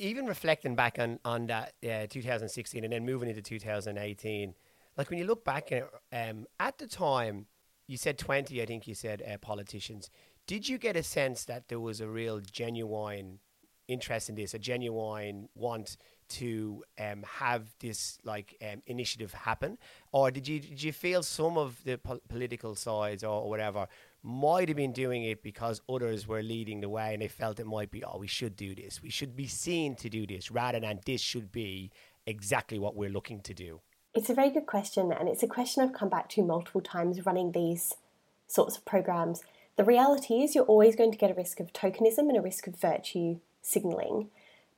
even 0.00 0.26
reflecting 0.26 0.76
back 0.76 0.96
on 0.98 1.18
on 1.24 1.48
that 1.48 1.72
uh, 1.82 2.06
2016 2.08 2.84
and 2.84 2.92
then 2.92 3.04
moving 3.04 3.28
into 3.28 3.42
2018, 3.42 4.54
like 4.98 5.08
when 5.08 5.18
you 5.18 5.24
look 5.24 5.44
back 5.44 5.70
at 5.72 5.88
um, 6.12 6.46
at 6.58 6.76
the 6.78 6.88
time, 6.88 7.46
you 7.86 7.96
said 7.96 8.18
20. 8.18 8.60
I 8.60 8.66
think 8.66 8.86
you 8.88 8.94
said 8.94 9.22
uh, 9.22 9.38
politicians. 9.38 10.10
Did 10.46 10.68
you 10.68 10.76
get 10.76 10.96
a 10.96 11.02
sense 11.02 11.44
that 11.44 11.68
there 11.68 11.80
was 11.80 12.00
a 12.00 12.08
real 12.08 12.40
genuine 12.40 13.38
interest 13.86 14.28
in 14.28 14.34
this, 14.34 14.52
a 14.52 14.58
genuine 14.58 15.48
want 15.54 15.96
to 16.28 16.84
um, 17.00 17.24
have 17.26 17.74
this 17.80 18.18
like 18.24 18.54
um, 18.60 18.82
initiative 18.86 19.32
happen, 19.32 19.78
or 20.12 20.30
did 20.30 20.48
you 20.48 20.60
did 20.60 20.82
you 20.82 20.92
feel 20.92 21.22
some 21.22 21.56
of 21.56 21.82
the 21.84 21.96
po- 21.96 22.20
political 22.28 22.74
sides 22.74 23.22
or, 23.22 23.42
or 23.42 23.48
whatever 23.48 23.86
might 24.20 24.68
have 24.68 24.76
been 24.76 24.92
doing 24.92 25.22
it 25.22 25.42
because 25.44 25.80
others 25.88 26.26
were 26.26 26.42
leading 26.42 26.80
the 26.80 26.88
way 26.88 27.12
and 27.12 27.22
they 27.22 27.28
felt 27.28 27.60
it 27.60 27.66
might 27.66 27.88
be, 27.88 28.02
oh, 28.02 28.18
we 28.18 28.26
should 28.26 28.56
do 28.56 28.74
this. 28.74 29.00
We 29.00 29.10
should 29.10 29.36
be 29.36 29.46
seen 29.46 29.94
to 29.94 30.10
do 30.10 30.26
this 30.26 30.50
rather 30.50 30.80
than 30.80 30.98
this 31.06 31.20
should 31.20 31.52
be 31.52 31.92
exactly 32.26 32.80
what 32.80 32.96
we're 32.96 33.10
looking 33.10 33.40
to 33.42 33.54
do? 33.54 33.80
It's 34.14 34.30
a 34.30 34.34
very 34.34 34.50
good 34.50 34.66
question, 34.66 35.12
and 35.12 35.28
it's 35.28 35.42
a 35.42 35.48
question 35.48 35.82
I've 35.82 35.92
come 35.92 36.08
back 36.08 36.28
to 36.30 36.42
multiple 36.42 36.80
times 36.80 37.24
running 37.26 37.52
these 37.52 37.94
sorts 38.46 38.76
of 38.76 38.84
programs. 38.84 39.42
The 39.76 39.84
reality 39.84 40.42
is, 40.42 40.54
you're 40.54 40.64
always 40.64 40.96
going 40.96 41.12
to 41.12 41.18
get 41.18 41.30
a 41.30 41.34
risk 41.34 41.60
of 41.60 41.72
tokenism 41.72 42.28
and 42.28 42.36
a 42.36 42.42
risk 42.42 42.66
of 42.66 42.76
virtue 42.76 43.38
signaling. 43.62 44.28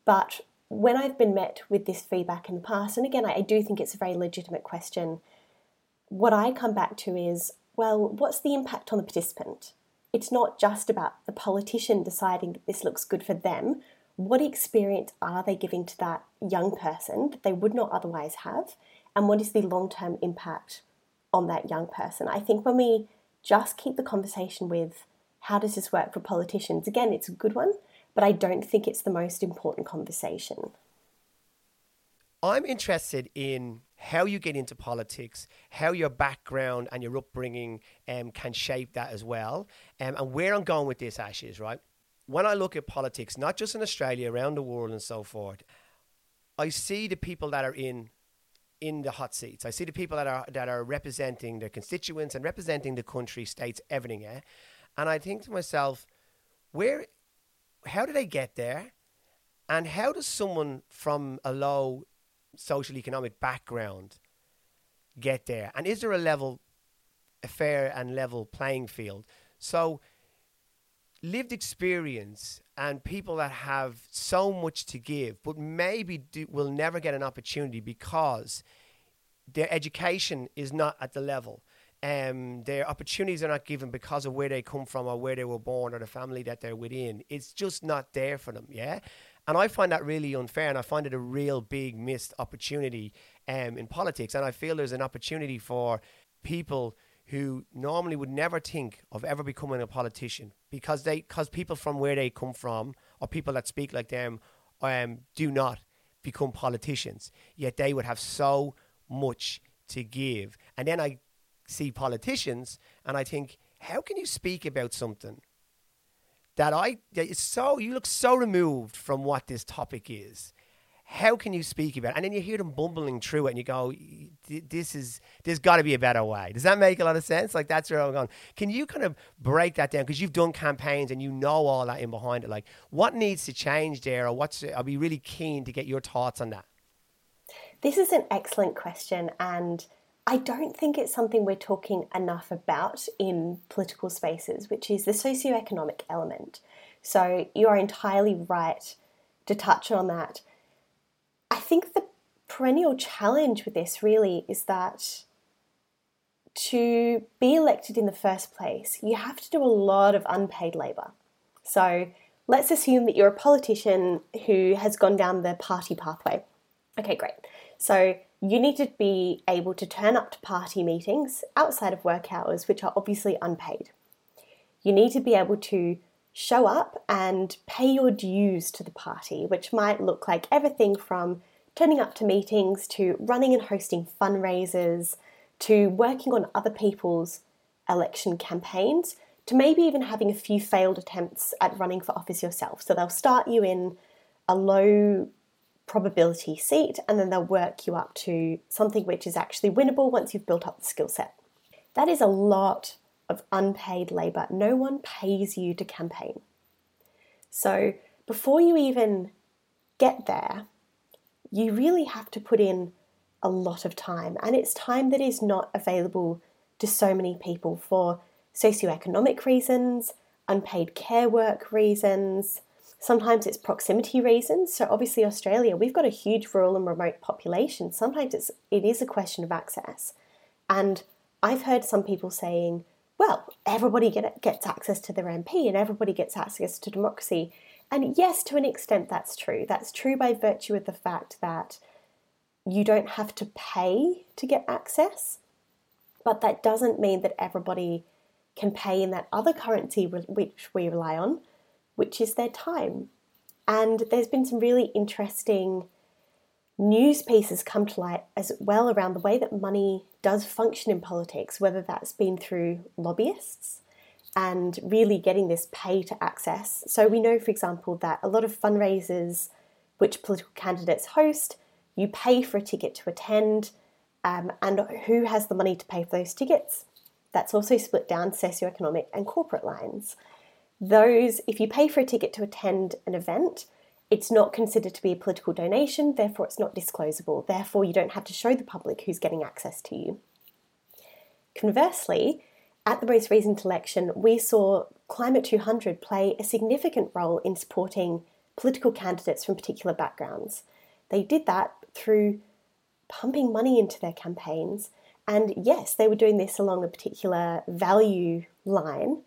But 0.04 0.40
when 0.68 0.96
I've 0.96 1.16
been 1.16 1.34
met 1.34 1.62
with 1.68 1.86
this 1.86 2.02
feedback 2.02 2.48
in 2.48 2.56
the 2.56 2.60
past, 2.60 2.96
and 2.96 3.06
again, 3.06 3.24
I 3.24 3.40
do 3.40 3.62
think 3.62 3.80
it's 3.80 3.94
a 3.94 3.98
very 3.98 4.14
legitimate 4.14 4.62
question, 4.62 5.20
what 6.08 6.32
I 6.32 6.52
come 6.52 6.74
back 6.74 6.96
to 6.98 7.16
is 7.16 7.52
well, 7.76 8.08
what's 8.08 8.40
the 8.40 8.52
impact 8.52 8.92
on 8.92 8.98
the 8.98 9.04
participant? 9.04 9.72
It's 10.12 10.30
not 10.30 10.60
just 10.60 10.90
about 10.90 11.14
the 11.24 11.32
politician 11.32 12.02
deciding 12.02 12.52
that 12.52 12.66
this 12.66 12.84
looks 12.84 13.06
good 13.06 13.24
for 13.24 13.32
them. 13.32 13.80
What 14.16 14.42
experience 14.42 15.12
are 15.22 15.42
they 15.42 15.56
giving 15.56 15.86
to 15.86 15.96
that 15.98 16.24
young 16.46 16.76
person 16.76 17.30
that 17.30 17.42
they 17.42 17.54
would 17.54 17.72
not 17.72 17.90
otherwise 17.90 18.34
have? 18.44 18.74
And 19.14 19.28
what 19.28 19.40
is 19.40 19.52
the 19.52 19.62
long 19.62 19.88
term 19.88 20.18
impact 20.22 20.82
on 21.32 21.46
that 21.48 21.70
young 21.70 21.86
person? 21.86 22.28
I 22.28 22.40
think 22.40 22.64
when 22.64 22.76
we 22.76 23.08
just 23.42 23.76
keep 23.76 23.96
the 23.96 24.02
conversation 24.02 24.68
with 24.68 25.04
how 25.40 25.58
does 25.58 25.74
this 25.74 25.92
work 25.92 26.12
for 26.12 26.20
politicians, 26.20 26.86
again, 26.86 27.12
it's 27.12 27.28
a 27.28 27.32
good 27.32 27.54
one, 27.54 27.72
but 28.14 28.24
I 28.24 28.32
don't 28.32 28.64
think 28.64 28.86
it's 28.86 29.02
the 29.02 29.10
most 29.10 29.42
important 29.42 29.86
conversation. 29.86 30.70
I'm 32.42 32.64
interested 32.64 33.28
in 33.34 33.82
how 33.96 34.24
you 34.24 34.38
get 34.38 34.56
into 34.56 34.74
politics, 34.74 35.46
how 35.68 35.92
your 35.92 36.08
background 36.08 36.88
and 36.90 37.02
your 37.02 37.16
upbringing 37.18 37.80
um, 38.08 38.30
can 38.30 38.54
shape 38.54 38.94
that 38.94 39.12
as 39.12 39.22
well. 39.22 39.68
Um, 40.00 40.16
and 40.16 40.32
where 40.32 40.54
I'm 40.54 40.64
going 40.64 40.86
with 40.86 40.98
this, 40.98 41.18
Ash, 41.18 41.42
is 41.42 41.60
right. 41.60 41.78
When 42.24 42.46
I 42.46 42.54
look 42.54 42.76
at 42.76 42.86
politics, 42.86 43.36
not 43.36 43.58
just 43.58 43.74
in 43.74 43.82
Australia, 43.82 44.32
around 44.32 44.54
the 44.54 44.62
world, 44.62 44.90
and 44.90 45.02
so 45.02 45.22
forth, 45.22 45.62
I 46.56 46.70
see 46.70 47.08
the 47.08 47.16
people 47.16 47.50
that 47.50 47.64
are 47.64 47.74
in 47.74 48.08
in 48.80 49.02
the 49.02 49.10
hot 49.10 49.34
seats. 49.34 49.64
I 49.64 49.70
see 49.70 49.84
the 49.84 49.92
people 49.92 50.16
that 50.16 50.26
are 50.26 50.44
that 50.52 50.68
are 50.68 50.82
representing 50.84 51.58
their 51.58 51.68
constituents 51.68 52.34
and 52.34 52.44
representing 52.44 52.94
the 52.94 53.02
country, 53.02 53.44
states, 53.44 53.80
everything. 53.90 54.22
Yeah? 54.22 54.40
And 54.96 55.08
I 55.08 55.18
think 55.18 55.42
to 55.42 55.50
myself, 55.50 56.06
where, 56.72 57.06
how 57.86 58.06
do 58.06 58.12
they 58.12 58.26
get 58.26 58.56
there? 58.56 58.92
And 59.68 59.86
how 59.86 60.12
does 60.12 60.26
someone 60.26 60.82
from 60.88 61.38
a 61.44 61.52
low 61.52 62.04
social 62.56 62.96
economic 62.96 63.38
background 63.40 64.18
get 65.18 65.46
there? 65.46 65.70
And 65.74 65.86
is 65.86 66.00
there 66.00 66.12
a 66.12 66.18
level, 66.18 66.60
a 67.42 67.48
fair 67.48 67.92
and 67.94 68.14
level 68.14 68.44
playing 68.44 68.88
field? 68.88 69.24
So, 69.58 70.00
lived 71.22 71.52
experience 71.52 72.60
and 72.80 73.04
people 73.04 73.36
that 73.36 73.50
have 73.50 74.00
so 74.10 74.50
much 74.50 74.86
to 74.86 74.98
give, 74.98 75.42
but 75.42 75.58
maybe 75.58 76.16
do, 76.16 76.46
will 76.48 76.70
never 76.70 76.98
get 76.98 77.12
an 77.12 77.22
opportunity 77.22 77.78
because 77.78 78.64
their 79.52 79.68
education 79.70 80.48
is 80.56 80.72
not 80.72 80.96
at 80.98 81.12
the 81.12 81.20
level. 81.20 81.62
Um, 82.02 82.62
their 82.64 82.88
opportunities 82.88 83.44
are 83.44 83.48
not 83.48 83.66
given 83.66 83.90
because 83.90 84.24
of 84.24 84.32
where 84.32 84.48
they 84.48 84.62
come 84.62 84.86
from 84.86 85.06
or 85.06 85.20
where 85.20 85.36
they 85.36 85.44
were 85.44 85.58
born 85.58 85.92
or 85.92 85.98
the 85.98 86.06
family 86.06 86.42
that 86.44 86.62
they're 86.62 86.74
within. 86.74 87.22
It's 87.28 87.52
just 87.52 87.84
not 87.84 88.14
there 88.14 88.38
for 88.38 88.50
them, 88.50 88.66
yeah? 88.70 89.00
And 89.46 89.58
I 89.58 89.68
find 89.68 89.92
that 89.92 90.02
really 90.02 90.34
unfair, 90.34 90.70
and 90.70 90.78
I 90.78 90.82
find 90.82 91.06
it 91.06 91.12
a 91.12 91.18
real 91.18 91.60
big 91.60 91.98
missed 91.98 92.32
opportunity 92.38 93.12
um, 93.46 93.76
in 93.76 93.88
politics. 93.88 94.34
And 94.34 94.42
I 94.42 94.52
feel 94.52 94.76
there's 94.76 94.92
an 94.92 95.02
opportunity 95.02 95.58
for 95.58 96.00
people 96.42 96.96
who 97.30 97.64
normally 97.72 98.16
would 98.16 98.30
never 98.30 98.60
think 98.60 99.02
of 99.12 99.24
ever 99.24 99.42
becoming 99.42 99.80
a 99.80 99.86
politician 99.86 100.52
because 100.70 101.04
they 101.04 101.16
because 101.16 101.48
people 101.48 101.76
from 101.76 101.98
where 101.98 102.14
they 102.14 102.30
come 102.30 102.52
from 102.52 102.94
or 103.20 103.28
people 103.28 103.52
that 103.54 103.66
speak 103.66 103.92
like 103.92 104.08
them 104.08 104.40
um, 104.82 105.18
do 105.34 105.50
not 105.50 105.78
become 106.22 106.52
politicians. 106.52 107.30
Yet 107.56 107.76
they 107.76 107.94
would 107.94 108.04
have 108.04 108.18
so 108.18 108.74
much 109.08 109.60
to 109.88 110.02
give. 110.02 110.56
And 110.76 110.88
then 110.88 111.00
I 111.00 111.18
see 111.68 111.92
politicians 111.92 112.78
and 113.06 113.16
I 113.16 113.24
think, 113.24 113.58
how 113.78 114.00
can 114.00 114.16
you 114.16 114.26
speak 114.26 114.64
about 114.66 114.92
something 114.92 115.40
that 116.56 116.72
I 116.72 116.98
that 117.12 117.26
is 117.26 117.38
so 117.38 117.78
you 117.78 117.94
look 117.94 118.06
so 118.06 118.34
removed 118.34 118.96
from 118.96 119.24
what 119.24 119.46
this 119.46 119.64
topic 119.64 120.10
is. 120.10 120.52
How 121.12 121.34
can 121.34 121.52
you 121.52 121.64
speak 121.64 121.96
about 121.96 122.10
it? 122.10 122.16
And 122.16 122.24
then 122.24 122.32
you 122.32 122.40
hear 122.40 122.56
them 122.56 122.70
bumbling 122.70 123.20
through 123.20 123.48
it 123.48 123.50
and 123.50 123.58
you 123.58 123.64
go, 123.64 123.92
this 124.46 124.94
is, 124.94 125.20
there's 125.42 125.58
got 125.58 125.78
to 125.78 125.82
be 125.82 125.92
a 125.92 125.98
better 125.98 126.22
way. 126.22 126.52
Does 126.54 126.62
that 126.62 126.78
make 126.78 127.00
a 127.00 127.04
lot 127.04 127.16
of 127.16 127.24
sense? 127.24 127.52
Like, 127.52 127.66
that's 127.66 127.90
where 127.90 128.00
I'm 128.00 128.12
going. 128.12 128.28
Can 128.54 128.70
you 128.70 128.86
kind 128.86 129.04
of 129.04 129.16
break 129.40 129.74
that 129.74 129.90
down? 129.90 130.02
Because 130.02 130.20
you've 130.20 130.32
done 130.32 130.52
campaigns 130.52 131.10
and 131.10 131.20
you 131.20 131.32
know 131.32 131.66
all 131.66 131.84
that 131.86 132.00
in 132.00 132.12
behind 132.12 132.44
it. 132.44 132.48
Like, 132.48 132.64
what 132.90 133.12
needs 133.12 133.44
to 133.46 133.52
change 133.52 134.02
there? 134.02 134.28
Or 134.28 134.32
what's, 134.32 134.62
I'll 134.62 134.84
be 134.84 134.96
really 134.96 135.18
keen 135.18 135.64
to 135.64 135.72
get 135.72 135.86
your 135.86 136.00
thoughts 136.00 136.40
on 136.40 136.50
that. 136.50 136.64
This 137.80 137.98
is 137.98 138.12
an 138.12 138.22
excellent 138.30 138.76
question. 138.76 139.32
And 139.40 139.84
I 140.28 140.36
don't 140.36 140.76
think 140.76 140.96
it's 140.96 141.12
something 141.12 141.44
we're 141.44 141.56
talking 141.56 142.06
enough 142.14 142.52
about 142.52 143.08
in 143.18 143.58
political 143.68 144.10
spaces, 144.10 144.70
which 144.70 144.88
is 144.88 145.06
the 145.06 145.12
socioeconomic 145.12 146.02
element. 146.08 146.60
So 147.02 147.48
you 147.52 147.66
are 147.66 147.76
entirely 147.76 148.36
right 148.48 148.94
to 149.46 149.56
touch 149.56 149.90
on 149.90 150.06
that. 150.06 150.42
I 151.50 151.56
think 151.56 151.94
the 151.94 152.04
perennial 152.48 152.96
challenge 152.96 153.64
with 153.64 153.74
this 153.74 154.02
really 154.02 154.44
is 154.48 154.64
that 154.64 155.24
to 156.54 157.24
be 157.40 157.54
elected 157.54 157.96
in 157.96 158.06
the 158.06 158.12
first 158.12 158.54
place, 158.54 158.98
you 159.02 159.16
have 159.16 159.40
to 159.40 159.50
do 159.50 159.62
a 159.62 159.64
lot 159.64 160.14
of 160.14 160.26
unpaid 160.28 160.74
labour. 160.74 161.12
So 161.62 162.08
let's 162.46 162.70
assume 162.70 163.06
that 163.06 163.16
you're 163.16 163.28
a 163.28 163.32
politician 163.32 164.20
who 164.46 164.74
has 164.74 164.96
gone 164.96 165.16
down 165.16 165.42
the 165.42 165.54
party 165.54 165.94
pathway. 165.94 166.44
Okay, 166.98 167.14
great. 167.14 167.34
So 167.78 168.16
you 168.40 168.58
need 168.58 168.76
to 168.76 168.90
be 168.98 169.42
able 169.48 169.74
to 169.74 169.86
turn 169.86 170.16
up 170.16 170.32
to 170.32 170.40
party 170.40 170.82
meetings 170.82 171.44
outside 171.56 171.92
of 171.92 172.04
work 172.04 172.32
hours, 172.32 172.68
which 172.68 172.82
are 172.82 172.92
obviously 172.96 173.36
unpaid. 173.40 173.90
You 174.82 174.92
need 174.92 175.12
to 175.12 175.20
be 175.20 175.34
able 175.34 175.56
to 175.56 175.98
show 176.32 176.66
up 176.66 177.04
and 177.08 177.56
pay 177.66 177.86
your 177.86 178.10
dues 178.10 178.70
to 178.70 178.84
the 178.84 178.90
party, 178.90 179.46
which 179.46 179.72
might 179.72 180.00
look 180.00 180.28
like 180.28 180.46
everything 180.50 180.96
from 180.96 181.42
turning 181.74 182.00
up 182.00 182.14
to 182.14 182.24
meetings 182.24 182.86
to 182.86 183.16
running 183.18 183.54
and 183.54 183.64
hosting 183.64 184.06
fundraisers 184.20 185.16
to 185.58 185.88
working 185.88 186.32
on 186.32 186.46
other 186.54 186.70
people's 186.70 187.40
election 187.88 188.36
campaigns 188.38 189.16
to 189.46 189.54
maybe 189.54 189.82
even 189.82 190.02
having 190.02 190.30
a 190.30 190.34
few 190.34 190.60
failed 190.60 190.98
attempts 190.98 191.52
at 191.60 191.76
running 191.78 192.00
for 192.00 192.16
office 192.16 192.42
yourself. 192.42 192.82
So 192.82 192.94
they'll 192.94 193.08
start 193.08 193.48
you 193.48 193.64
in 193.64 193.96
a 194.48 194.54
low 194.54 195.28
probability 195.86 196.56
seat 196.56 197.00
and 197.08 197.18
then 197.18 197.30
they'll 197.30 197.44
work 197.44 197.86
you 197.86 197.96
up 197.96 198.14
to 198.14 198.60
something 198.68 199.04
which 199.04 199.26
is 199.26 199.36
actually 199.36 199.70
winnable 199.70 200.10
once 200.12 200.32
you've 200.32 200.46
built 200.46 200.66
up 200.66 200.78
the 200.78 200.84
skill 200.84 201.08
set. 201.08 201.34
That 201.94 202.08
is 202.08 202.20
a 202.20 202.26
lot 202.26 202.96
of 203.30 203.42
unpaid 203.50 204.10
labour. 204.10 204.46
No 204.50 204.76
one 204.76 204.98
pays 204.98 205.56
you 205.56 205.74
to 205.74 205.84
campaign. 205.84 206.40
So 207.48 207.94
before 208.26 208.60
you 208.60 208.76
even 208.76 209.30
get 209.98 210.26
there, 210.26 210.66
you 211.50 211.72
really 211.72 212.04
have 212.04 212.30
to 212.32 212.40
put 212.40 212.60
in 212.60 212.92
a 213.42 213.48
lot 213.48 213.84
of 213.84 213.96
time, 213.96 214.36
and 214.42 214.54
it's 214.54 214.74
time 214.74 215.10
that 215.10 215.20
is 215.20 215.40
not 215.40 215.70
available 215.74 216.42
to 216.78 216.86
so 216.86 217.14
many 217.14 217.38
people 217.42 217.76
for 217.76 218.20
socioeconomic 218.54 219.44
reasons, 219.46 220.12
unpaid 220.46 220.94
care 220.94 221.28
work 221.28 221.72
reasons, 221.72 222.60
Sometimes 223.02 223.46
it's 223.46 223.56
proximity 223.56 224.20
reasons. 224.20 224.74
So 224.74 224.86
obviously 224.90 225.24
Australia, 225.24 225.74
we've 225.74 225.94
got 225.94 226.04
a 226.04 226.10
huge 226.10 226.48
rural 226.52 226.76
and 226.76 226.86
remote 226.86 227.22
population. 227.22 227.92
Sometimes 227.92 228.34
it's 228.34 228.50
it 228.70 228.84
is 228.84 229.00
a 229.00 229.06
question 229.06 229.42
of 229.42 229.50
access. 229.50 230.12
And 230.68 231.02
I've 231.42 231.62
heard 231.62 231.82
some 231.82 232.02
people 232.02 232.30
saying, 232.30 232.84
well, 233.20 233.52
everybody 233.66 234.08
get, 234.08 234.40
gets 234.40 234.66
access 234.66 234.98
to 234.98 235.12
their 235.12 235.26
MP 235.26 235.68
and 235.68 235.76
everybody 235.76 236.14
gets 236.14 236.38
access 236.38 236.78
to 236.78 236.90
democracy. 236.90 237.52
And 237.90 238.16
yes, 238.16 238.42
to 238.44 238.56
an 238.56 238.64
extent, 238.64 239.10
that's 239.10 239.36
true. 239.36 239.66
That's 239.68 239.92
true 239.92 240.16
by 240.16 240.32
virtue 240.32 240.74
of 240.74 240.86
the 240.86 240.94
fact 240.94 241.36
that 241.42 241.78
you 242.64 242.82
don't 242.82 243.10
have 243.10 243.34
to 243.34 243.44
pay 243.54 244.24
to 244.36 244.46
get 244.46 244.64
access, 244.66 245.38
but 246.24 246.40
that 246.40 246.62
doesn't 246.62 246.98
mean 246.98 247.20
that 247.20 247.34
everybody 247.38 248.04
can 248.56 248.70
pay 248.70 249.02
in 249.02 249.10
that 249.10 249.28
other 249.30 249.52
currency 249.52 250.06
which 250.06 250.70
we 250.72 250.88
rely 250.88 251.18
on, 251.18 251.40
which 251.96 252.22
is 252.22 252.36
their 252.36 252.48
time. 252.48 253.10
And 253.68 254.04
there's 254.10 254.28
been 254.28 254.46
some 254.46 254.60
really 254.60 254.90
interesting 254.94 255.84
news 256.80 257.22
pieces 257.22 257.62
come 257.62 257.86
to 257.86 258.00
light 258.00 258.24
as 258.36 258.52
well 258.58 258.90
around 258.90 259.14
the 259.14 259.20
way 259.20 259.38
that 259.38 259.60
money 259.60 260.04
does 260.22 260.44
function 260.44 260.90
in 260.90 261.00
politics, 261.00 261.60
whether 261.60 261.82
that's 261.82 262.12
been 262.12 262.36
through 262.36 262.80
lobbyists 262.96 263.80
and 264.36 264.78
really 264.82 265.18
getting 265.18 265.48
this 265.48 265.68
pay 265.72 266.02
to 266.02 266.22
access. 266.22 266.84
So 266.86 267.08
we 267.08 267.20
know, 267.20 267.38
for 267.38 267.50
example, 267.50 267.96
that 267.96 268.20
a 268.22 268.28
lot 268.28 268.44
of 268.44 268.58
fundraisers 268.58 269.48
which 269.98 270.22
political 270.22 270.52
candidates 270.54 271.06
host, 271.06 271.56
you 271.96 272.08
pay 272.08 272.42
for 272.42 272.56
a 272.56 272.62
ticket 272.62 272.94
to 272.94 273.10
attend, 273.10 273.70
um, 274.24 274.50
and 274.62 274.80
who 275.06 275.24
has 275.24 275.48
the 275.48 275.54
money 275.54 275.76
to 275.76 275.84
pay 275.86 276.04
for 276.04 276.18
those 276.18 276.32
tickets? 276.32 276.86
that's 277.32 277.54
also 277.54 277.76
split 277.76 278.08
down 278.08 278.30
socioeconomic 278.30 279.06
and 279.14 279.26
corporate 279.26 279.64
lines. 279.64 280.16
Those, 280.80 281.40
if 281.46 281.60
you 281.60 281.68
pay 281.68 281.88
for 281.88 282.00
a 282.00 282.04
ticket 282.04 282.32
to 282.34 282.42
attend 282.42 282.96
an 283.06 283.14
event, 283.14 283.66
it's 284.10 284.30
not 284.30 284.52
considered 284.52 284.94
to 284.94 285.02
be 285.02 285.12
a 285.12 285.16
political 285.16 285.52
donation, 285.52 286.14
therefore, 286.16 286.46
it's 286.46 286.58
not 286.58 286.74
disclosable. 286.74 287.46
Therefore, 287.46 287.84
you 287.84 287.92
don't 287.92 288.12
have 288.12 288.24
to 288.24 288.32
show 288.32 288.54
the 288.54 288.64
public 288.64 289.02
who's 289.02 289.20
getting 289.20 289.42
access 289.42 289.80
to 289.82 289.94
you. 289.94 290.18
Conversely, 291.54 292.44
at 292.84 293.00
the 293.00 293.06
most 293.06 293.30
recent 293.30 293.64
election, 293.64 294.10
we 294.16 294.38
saw 294.38 294.84
Climate 295.06 295.44
200 295.44 296.00
play 296.00 296.34
a 296.38 296.44
significant 296.44 297.10
role 297.14 297.38
in 297.38 297.54
supporting 297.54 298.22
political 298.56 298.90
candidates 298.90 299.44
from 299.44 299.54
particular 299.54 299.94
backgrounds. 299.94 300.64
They 301.08 301.22
did 301.22 301.46
that 301.46 301.72
through 301.94 302.40
pumping 303.08 303.52
money 303.52 303.78
into 303.78 304.00
their 304.00 304.12
campaigns. 304.12 304.90
And 305.26 305.54
yes, 305.56 305.94
they 305.94 306.08
were 306.08 306.14
doing 306.14 306.38
this 306.38 306.58
along 306.58 306.84
a 306.84 306.88
particular 306.88 307.62
value 307.68 308.44
line, 308.64 309.22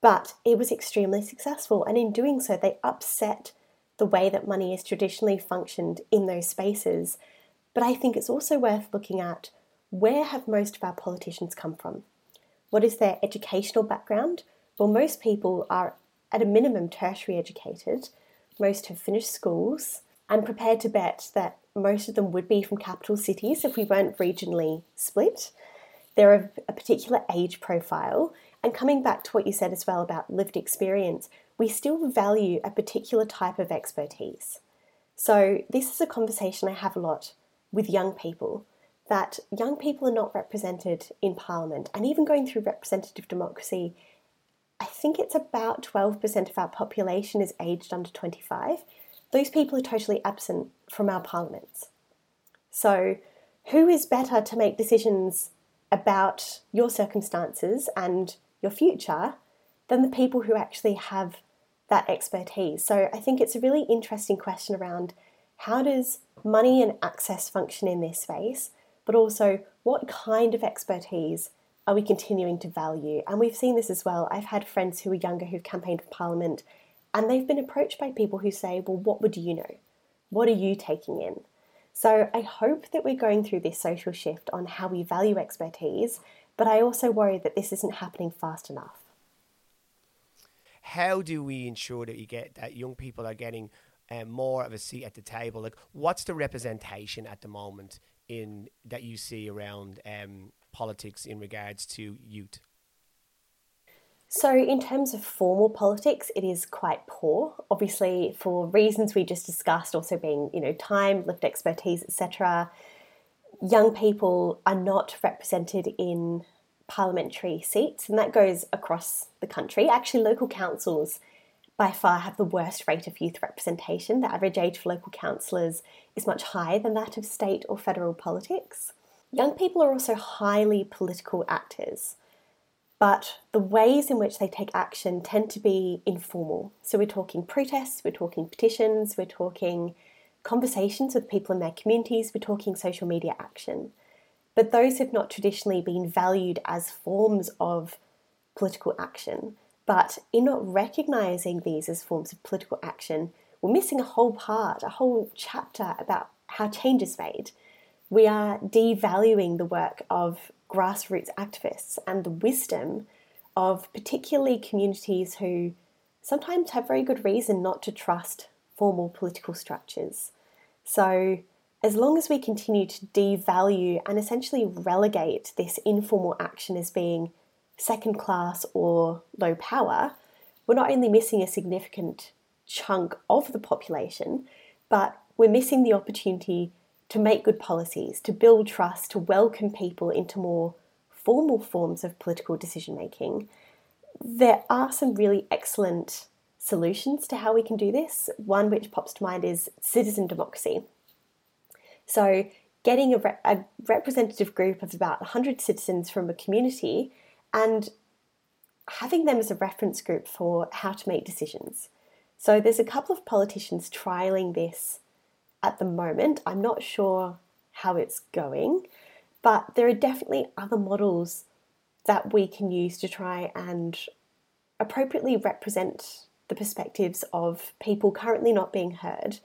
but 0.00 0.34
it 0.44 0.56
was 0.56 0.72
extremely 0.72 1.22
successful. 1.22 1.84
And 1.84 1.98
in 1.98 2.12
doing 2.12 2.40
so, 2.40 2.56
they 2.56 2.78
upset 2.82 3.52
the 4.00 4.06
way 4.06 4.28
that 4.28 4.48
money 4.48 4.74
is 4.74 4.82
traditionally 4.82 5.38
functioned 5.38 6.00
in 6.10 6.26
those 6.26 6.48
spaces. 6.48 7.18
But 7.72 7.84
I 7.84 7.94
think 7.94 8.16
it's 8.16 8.28
also 8.28 8.58
worth 8.58 8.88
looking 8.92 9.20
at 9.20 9.50
where 9.90 10.24
have 10.24 10.48
most 10.48 10.76
of 10.76 10.82
our 10.82 10.92
politicians 10.92 11.54
come 11.54 11.76
from? 11.76 12.02
What 12.70 12.82
is 12.82 12.96
their 12.96 13.18
educational 13.22 13.84
background? 13.84 14.44
Well, 14.78 14.88
most 14.88 15.20
people 15.20 15.66
are 15.68 15.94
at 16.32 16.42
a 16.42 16.46
minimum 16.46 16.88
tertiary 16.88 17.38
educated. 17.38 18.08
Most 18.58 18.86
have 18.86 18.98
finished 18.98 19.30
schools. 19.30 20.02
I'm 20.28 20.44
prepared 20.44 20.80
to 20.80 20.88
bet 20.88 21.30
that 21.34 21.58
most 21.74 22.08
of 22.08 22.14
them 22.14 22.30
would 22.32 22.48
be 22.48 22.62
from 22.62 22.78
capital 22.78 23.16
cities 23.16 23.64
if 23.64 23.76
we 23.76 23.84
weren't 23.84 24.18
regionally 24.18 24.82
split. 24.94 25.50
They're 26.16 26.52
a 26.68 26.72
particular 26.72 27.22
age 27.32 27.60
profile. 27.60 28.32
And 28.62 28.74
coming 28.74 29.02
back 29.02 29.24
to 29.24 29.30
what 29.30 29.46
you 29.46 29.52
said 29.52 29.72
as 29.72 29.86
well 29.86 30.02
about 30.02 30.32
lived 30.32 30.56
experience, 30.56 31.28
we 31.60 31.68
still 31.68 32.08
value 32.08 32.58
a 32.64 32.70
particular 32.70 33.26
type 33.26 33.58
of 33.58 33.70
expertise. 33.70 34.60
So, 35.14 35.62
this 35.68 35.92
is 35.92 36.00
a 36.00 36.06
conversation 36.06 36.70
I 36.70 36.72
have 36.72 36.96
a 36.96 37.00
lot 37.00 37.34
with 37.70 37.90
young 37.90 38.12
people 38.12 38.64
that 39.10 39.38
young 39.54 39.76
people 39.76 40.08
are 40.08 40.14
not 40.14 40.34
represented 40.34 41.08
in 41.20 41.34
Parliament. 41.34 41.90
And 41.92 42.06
even 42.06 42.24
going 42.24 42.46
through 42.46 42.62
representative 42.62 43.28
democracy, 43.28 43.94
I 44.80 44.86
think 44.86 45.18
it's 45.18 45.34
about 45.34 45.82
12% 45.82 46.48
of 46.48 46.56
our 46.56 46.68
population 46.68 47.42
is 47.42 47.52
aged 47.60 47.92
under 47.92 48.08
25. 48.08 48.78
Those 49.30 49.50
people 49.50 49.78
are 49.78 49.82
totally 49.82 50.24
absent 50.24 50.68
from 50.90 51.10
our 51.10 51.20
parliaments. 51.20 51.90
So, 52.70 53.18
who 53.66 53.86
is 53.86 54.06
better 54.06 54.40
to 54.40 54.56
make 54.56 54.78
decisions 54.78 55.50
about 55.92 56.60
your 56.72 56.88
circumstances 56.88 57.90
and 57.94 58.34
your 58.62 58.72
future 58.72 59.34
than 59.88 60.00
the 60.00 60.16
people 60.16 60.44
who 60.44 60.54
actually 60.56 60.94
have 60.94 61.36
that 61.90 62.08
expertise. 62.08 62.84
So 62.84 63.10
I 63.12 63.18
think 63.18 63.40
it's 63.40 63.56
a 63.56 63.60
really 63.60 63.82
interesting 63.82 64.36
question 64.36 64.74
around 64.74 65.12
how 65.58 65.82
does 65.82 66.20
money 66.42 66.82
and 66.82 66.94
access 67.02 67.50
function 67.50 67.86
in 67.86 68.00
this 68.00 68.22
space, 68.22 68.70
but 69.04 69.14
also 69.14 69.60
what 69.82 70.08
kind 70.08 70.54
of 70.54 70.62
expertise 70.62 71.50
are 71.86 71.94
we 71.94 72.02
continuing 72.02 72.58
to 72.60 72.68
value? 72.68 73.22
And 73.26 73.38
we've 73.38 73.56
seen 73.56 73.76
this 73.76 73.90
as 73.90 74.04
well. 74.04 74.28
I've 74.30 74.44
had 74.44 74.66
friends 74.66 75.00
who 75.00 75.10
are 75.10 75.16
younger 75.16 75.46
who've 75.46 75.62
campaigned 75.62 76.02
for 76.02 76.08
Parliament 76.08 76.62
and 77.12 77.28
they've 77.28 77.46
been 77.46 77.58
approached 77.58 77.98
by 77.98 78.12
people 78.12 78.38
who 78.38 78.52
say, 78.52 78.82
Well, 78.86 78.96
what 78.96 79.20
would 79.20 79.36
you 79.36 79.54
know? 79.54 79.76
What 80.30 80.48
are 80.48 80.52
you 80.52 80.76
taking 80.76 81.20
in? 81.20 81.40
So 81.92 82.30
I 82.32 82.40
hope 82.40 82.90
that 82.92 83.04
we're 83.04 83.16
going 83.16 83.42
through 83.42 83.60
this 83.60 83.80
social 83.80 84.12
shift 84.12 84.48
on 84.52 84.66
how 84.66 84.86
we 84.86 85.02
value 85.02 85.36
expertise, 85.36 86.20
but 86.56 86.68
I 86.68 86.80
also 86.80 87.10
worry 87.10 87.38
that 87.38 87.56
this 87.56 87.72
isn't 87.72 87.96
happening 87.96 88.30
fast 88.30 88.70
enough 88.70 88.99
how 90.90 91.22
do 91.22 91.44
we 91.44 91.68
ensure 91.68 92.04
that 92.04 92.18
you 92.18 92.26
get 92.26 92.56
that 92.56 92.74
young 92.74 92.96
people 92.96 93.24
are 93.24 93.34
getting 93.34 93.70
um, 94.10 94.28
more 94.28 94.64
of 94.64 94.72
a 94.72 94.78
seat 94.78 95.04
at 95.04 95.14
the 95.14 95.22
table? 95.22 95.62
Like, 95.62 95.76
what's 95.92 96.24
the 96.24 96.34
representation 96.34 97.28
at 97.28 97.42
the 97.42 97.48
moment 97.48 98.00
in 98.28 98.66
that 98.84 99.04
you 99.04 99.16
see 99.16 99.48
around 99.48 100.00
um, 100.04 100.50
politics 100.72 101.26
in 101.26 101.38
regards 101.38 101.86
to 101.86 102.18
youth? 102.26 102.58
So, 104.26 104.56
in 104.56 104.80
terms 104.80 105.14
of 105.14 105.24
formal 105.24 105.70
politics, 105.70 106.32
it 106.34 106.42
is 106.42 106.66
quite 106.66 107.06
poor. 107.06 107.54
Obviously, 107.70 108.34
for 108.36 108.66
reasons 108.66 109.14
we 109.14 109.24
just 109.24 109.46
discussed, 109.46 109.94
also 109.94 110.16
being 110.16 110.50
you 110.52 110.60
know 110.60 110.72
time, 110.72 111.24
lived 111.24 111.44
expertise, 111.44 112.02
etc. 112.02 112.68
Young 113.62 113.94
people 113.94 114.60
are 114.66 114.74
not 114.74 115.16
represented 115.22 115.88
in 115.98 116.42
parliamentary 116.90 117.62
seats, 117.62 118.08
and 118.08 118.18
that 118.18 118.32
goes 118.32 118.66
across 118.72 119.28
the 119.40 119.46
country. 119.46 119.88
Actually, 119.88 120.24
local 120.24 120.48
councils 120.48 121.20
by 121.76 121.92
far 121.92 122.18
have 122.18 122.36
the 122.36 122.44
worst 122.44 122.82
rate 122.88 123.06
of 123.06 123.20
youth 123.20 123.40
representation. 123.40 124.20
The 124.20 124.34
average 124.34 124.58
age 124.58 124.76
for 124.76 124.88
local 124.88 125.12
councillors 125.12 125.84
is 126.16 126.26
much 126.26 126.42
higher 126.42 126.80
than 126.80 126.94
that 126.94 127.16
of 127.16 127.24
state 127.24 127.64
or 127.68 127.78
federal 127.78 128.12
politics. 128.12 128.92
Young 129.30 129.52
people 129.52 129.80
are 129.82 129.92
also 129.92 130.16
highly 130.16 130.84
political 130.90 131.44
actors, 131.48 132.16
but 132.98 133.38
the 133.52 133.60
ways 133.60 134.10
in 134.10 134.18
which 134.18 134.40
they 134.40 134.48
take 134.48 134.70
action 134.74 135.22
tend 135.22 135.48
to 135.50 135.60
be 135.60 136.02
informal. 136.04 136.72
So 136.82 136.98
we're 136.98 137.06
talking 137.06 137.46
protests, 137.46 138.02
we're 138.04 138.10
talking 138.10 138.48
petitions, 138.48 139.16
we're 139.16 139.26
talking 139.26 139.94
conversations 140.42 141.14
with 141.14 141.30
people 141.30 141.54
in 141.54 141.60
their 141.60 141.70
communities, 141.70 142.32
we're 142.34 142.40
talking 142.40 142.74
social 142.74 143.06
media 143.06 143.36
action 143.38 143.92
but 144.60 144.72
those 144.72 144.98
have 144.98 145.10
not 145.10 145.30
traditionally 145.30 145.80
been 145.80 146.06
valued 146.06 146.58
as 146.66 146.90
forms 146.90 147.48
of 147.58 147.96
political 148.54 148.94
action. 148.98 149.56
But 149.86 150.18
in 150.34 150.44
not 150.44 150.70
recognizing 150.70 151.60
these 151.60 151.88
as 151.88 152.02
forms 152.02 152.30
of 152.30 152.42
political 152.42 152.78
action, 152.82 153.32
we're 153.62 153.72
missing 153.72 154.00
a 154.00 154.04
whole 154.04 154.34
part, 154.34 154.82
a 154.82 154.90
whole 154.90 155.30
chapter 155.34 155.94
about 155.98 156.28
how 156.48 156.68
change 156.68 157.00
is 157.00 157.16
made. 157.16 157.52
We 158.10 158.26
are 158.26 158.58
devaluing 158.58 159.56
the 159.56 159.64
work 159.64 160.02
of 160.10 160.52
grassroots 160.68 161.30
activists 161.38 161.96
and 162.06 162.22
the 162.22 162.28
wisdom 162.28 163.06
of 163.56 163.90
particularly 163.94 164.58
communities 164.58 165.36
who 165.36 165.72
sometimes 166.20 166.72
have 166.72 166.86
very 166.86 167.02
good 167.02 167.24
reason 167.24 167.62
not 167.62 167.82
to 167.84 167.92
trust 167.92 168.48
formal 168.76 169.08
political 169.08 169.54
structures. 169.54 170.32
So, 170.84 171.38
as 171.82 171.96
long 171.96 172.18
as 172.18 172.28
we 172.28 172.38
continue 172.38 172.86
to 172.86 173.06
devalue 173.06 174.00
and 174.06 174.18
essentially 174.18 174.66
relegate 174.66 175.52
this 175.56 175.78
informal 175.86 176.36
action 176.38 176.76
as 176.76 176.90
being 176.90 177.30
second 177.78 178.18
class 178.18 178.66
or 178.74 179.22
low 179.38 179.54
power, 179.54 180.12
we're 180.66 180.74
not 180.74 180.90
only 180.90 181.08
missing 181.08 181.42
a 181.42 181.46
significant 181.46 182.32
chunk 182.66 183.16
of 183.28 183.52
the 183.52 183.58
population, 183.58 184.44
but 184.88 185.16
we're 185.36 185.48
missing 185.48 185.82
the 185.82 185.92
opportunity 185.92 186.70
to 187.08 187.18
make 187.18 187.44
good 187.44 187.58
policies, 187.58 188.20
to 188.20 188.32
build 188.32 188.66
trust, 188.66 189.10
to 189.10 189.18
welcome 189.18 189.72
people 189.72 190.10
into 190.10 190.38
more 190.38 190.74
formal 191.10 191.58
forms 191.58 192.04
of 192.04 192.18
political 192.18 192.56
decision 192.56 192.96
making. 192.96 193.48
There 194.22 194.62
are 194.68 194.92
some 194.92 195.14
really 195.14 195.46
excellent 195.50 196.26
solutions 196.58 197.26
to 197.28 197.36
how 197.36 197.54
we 197.54 197.62
can 197.62 197.76
do 197.76 197.90
this. 197.90 198.28
One 198.36 198.68
which 198.70 198.90
pops 198.90 199.14
to 199.14 199.22
mind 199.22 199.44
is 199.44 199.70
citizen 199.80 200.26
democracy. 200.26 200.82
So, 202.10 202.46
getting 202.82 203.14
a, 203.14 203.18
re- 203.18 203.38
a 203.44 203.64
representative 203.86 204.52
group 204.52 204.82
of 204.82 204.92
about 204.92 205.20
100 205.20 205.60
citizens 205.60 206.10
from 206.10 206.28
a 206.28 206.34
community 206.34 207.12
and 207.54 207.88
having 208.98 209.26
them 209.26 209.36
as 209.36 209.52
a 209.52 209.54
reference 209.54 210.02
group 210.02 210.26
for 210.26 210.68
how 210.72 210.90
to 210.90 211.08
make 211.08 211.24
decisions. 211.24 211.88
So, 212.36 212.60
there's 212.60 212.80
a 212.80 212.84
couple 212.84 213.14
of 213.14 213.24
politicians 213.24 213.88
trialing 213.88 214.54
this 214.56 214.98
at 215.62 215.78
the 215.78 215.84
moment. 215.84 216.40
I'm 216.44 216.60
not 216.60 216.82
sure 216.82 217.38
how 217.70 217.94
it's 217.94 218.22
going, 218.32 218.88
but 219.40 219.76
there 219.76 219.86
are 219.86 219.94
definitely 219.94 220.46
other 220.56 220.78
models 220.78 221.44
that 222.06 222.32
we 222.32 222.48
can 222.48 222.72
use 222.72 222.98
to 222.98 223.08
try 223.08 223.52
and 223.54 223.96
appropriately 224.80 225.36
represent 225.36 226.26
the 226.48 226.56
perspectives 226.56 227.24
of 227.32 227.72
people 227.80 228.10
currently 228.10 228.52
not 228.52 228.72
being 228.72 228.90
heard 228.90 229.38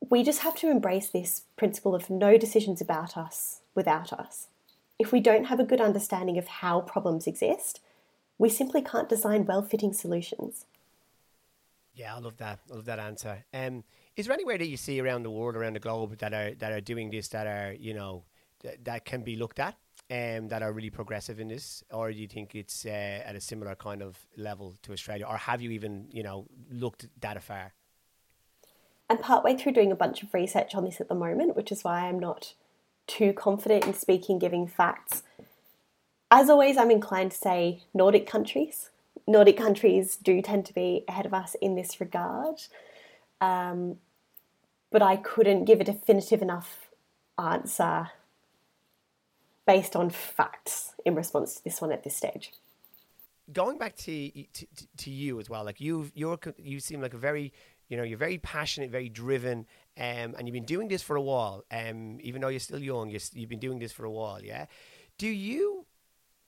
we 0.00 0.22
just 0.22 0.40
have 0.40 0.54
to 0.56 0.70
embrace 0.70 1.08
this 1.08 1.42
principle 1.56 1.94
of 1.94 2.10
no 2.10 2.36
decisions 2.38 2.80
about 2.80 3.16
us 3.16 3.60
without 3.74 4.12
us. 4.12 4.48
If 4.98 5.12
we 5.12 5.20
don't 5.20 5.44
have 5.44 5.60
a 5.60 5.64
good 5.64 5.80
understanding 5.80 6.38
of 6.38 6.46
how 6.46 6.80
problems 6.80 7.26
exist, 7.26 7.80
we 8.38 8.48
simply 8.48 8.82
can't 8.82 9.08
design 9.08 9.46
well 9.46 9.62
fitting 9.62 9.92
solutions. 9.92 10.66
Yeah, 11.94 12.14
I 12.14 12.18
love 12.18 12.36
that. 12.36 12.60
I 12.70 12.74
love 12.74 12.84
that 12.84 12.98
answer. 12.98 13.44
Um, 13.54 13.84
is 14.16 14.26
there 14.26 14.34
anywhere 14.34 14.58
that 14.58 14.68
you 14.68 14.76
see 14.76 15.00
around 15.00 15.22
the 15.22 15.30
world, 15.30 15.56
around 15.56 15.74
the 15.74 15.80
globe, 15.80 16.18
that 16.18 16.32
are 16.32 16.54
that 16.54 16.72
are 16.72 16.80
doing 16.80 17.10
this, 17.10 17.28
that 17.28 17.46
are 17.46 17.72
you 17.72 17.94
know, 17.94 18.24
th- 18.62 18.78
that 18.84 19.04
can 19.04 19.22
be 19.22 19.36
looked 19.36 19.58
at, 19.58 19.76
um, 20.10 20.48
that 20.48 20.62
are 20.62 20.72
really 20.72 20.90
progressive 20.90 21.40
in 21.40 21.48
this, 21.48 21.82
or 21.90 22.12
do 22.12 22.18
you 22.18 22.28
think 22.28 22.54
it's 22.54 22.84
uh, 22.84 23.22
at 23.24 23.34
a 23.34 23.40
similar 23.40 23.74
kind 23.74 24.02
of 24.02 24.18
level 24.36 24.76
to 24.82 24.92
Australia, 24.92 25.26
or 25.26 25.38
have 25.38 25.62
you 25.62 25.70
even 25.70 26.06
you 26.10 26.22
know 26.22 26.46
looked 26.70 27.08
that 27.20 27.42
far? 27.42 27.72
I'm 29.08 29.18
partway 29.18 29.56
through 29.56 29.72
doing 29.72 29.92
a 29.92 29.96
bunch 29.96 30.22
of 30.22 30.34
research 30.34 30.74
on 30.74 30.84
this 30.84 31.00
at 31.00 31.08
the 31.08 31.14
moment, 31.14 31.56
which 31.56 31.70
is 31.70 31.84
why 31.84 32.08
I'm 32.08 32.18
not 32.18 32.54
too 33.06 33.32
confident 33.32 33.84
in 33.86 33.94
speaking, 33.94 34.38
giving 34.38 34.66
facts. 34.66 35.22
as 36.30 36.50
always, 36.50 36.76
I'm 36.76 36.90
inclined 36.90 37.30
to 37.30 37.36
say 37.36 37.82
Nordic 37.94 38.26
countries. 38.26 38.90
Nordic 39.28 39.56
countries 39.56 40.16
do 40.16 40.42
tend 40.42 40.66
to 40.66 40.74
be 40.74 41.04
ahead 41.08 41.26
of 41.26 41.34
us 41.34 41.54
in 41.60 41.76
this 41.76 42.00
regard. 42.00 42.62
Um, 43.40 43.98
but 44.90 45.02
I 45.02 45.16
couldn't 45.16 45.64
give 45.66 45.80
a 45.80 45.84
definitive 45.84 46.42
enough 46.42 46.90
answer 47.38 48.10
based 49.66 49.94
on 49.96 50.10
facts 50.10 50.94
in 51.04 51.14
response 51.14 51.56
to 51.56 51.64
this 51.64 51.80
one 51.80 51.92
at 51.92 52.02
this 52.04 52.16
stage. 52.16 52.52
Going 53.52 53.78
back 53.78 53.96
to 53.98 54.30
to, 54.30 54.66
to 54.96 55.10
you 55.10 55.38
as 55.38 55.48
well, 55.48 55.64
like 55.64 55.80
you 55.80 56.10
you 56.14 56.36
you 56.56 56.80
seem 56.80 57.00
like 57.00 57.14
a 57.14 57.18
very 57.18 57.52
you 57.88 57.96
know 57.96 58.02
you're 58.02 58.18
very 58.18 58.38
passionate, 58.38 58.90
very 58.90 59.08
driven, 59.08 59.66
um, 59.98 60.34
and 60.36 60.42
you've 60.44 60.52
been 60.52 60.64
doing 60.64 60.88
this 60.88 61.02
for 61.02 61.16
a 61.16 61.22
while. 61.22 61.64
Um, 61.70 62.18
even 62.22 62.40
though 62.40 62.48
you're 62.48 62.60
still 62.60 62.82
young, 62.82 63.10
you 63.10 63.20
you've 63.32 63.48
been 63.48 63.58
doing 63.58 63.78
this 63.78 63.92
for 63.92 64.04
a 64.04 64.10
while. 64.10 64.42
Yeah. 64.42 64.66
Do 65.18 65.28
you 65.28 65.86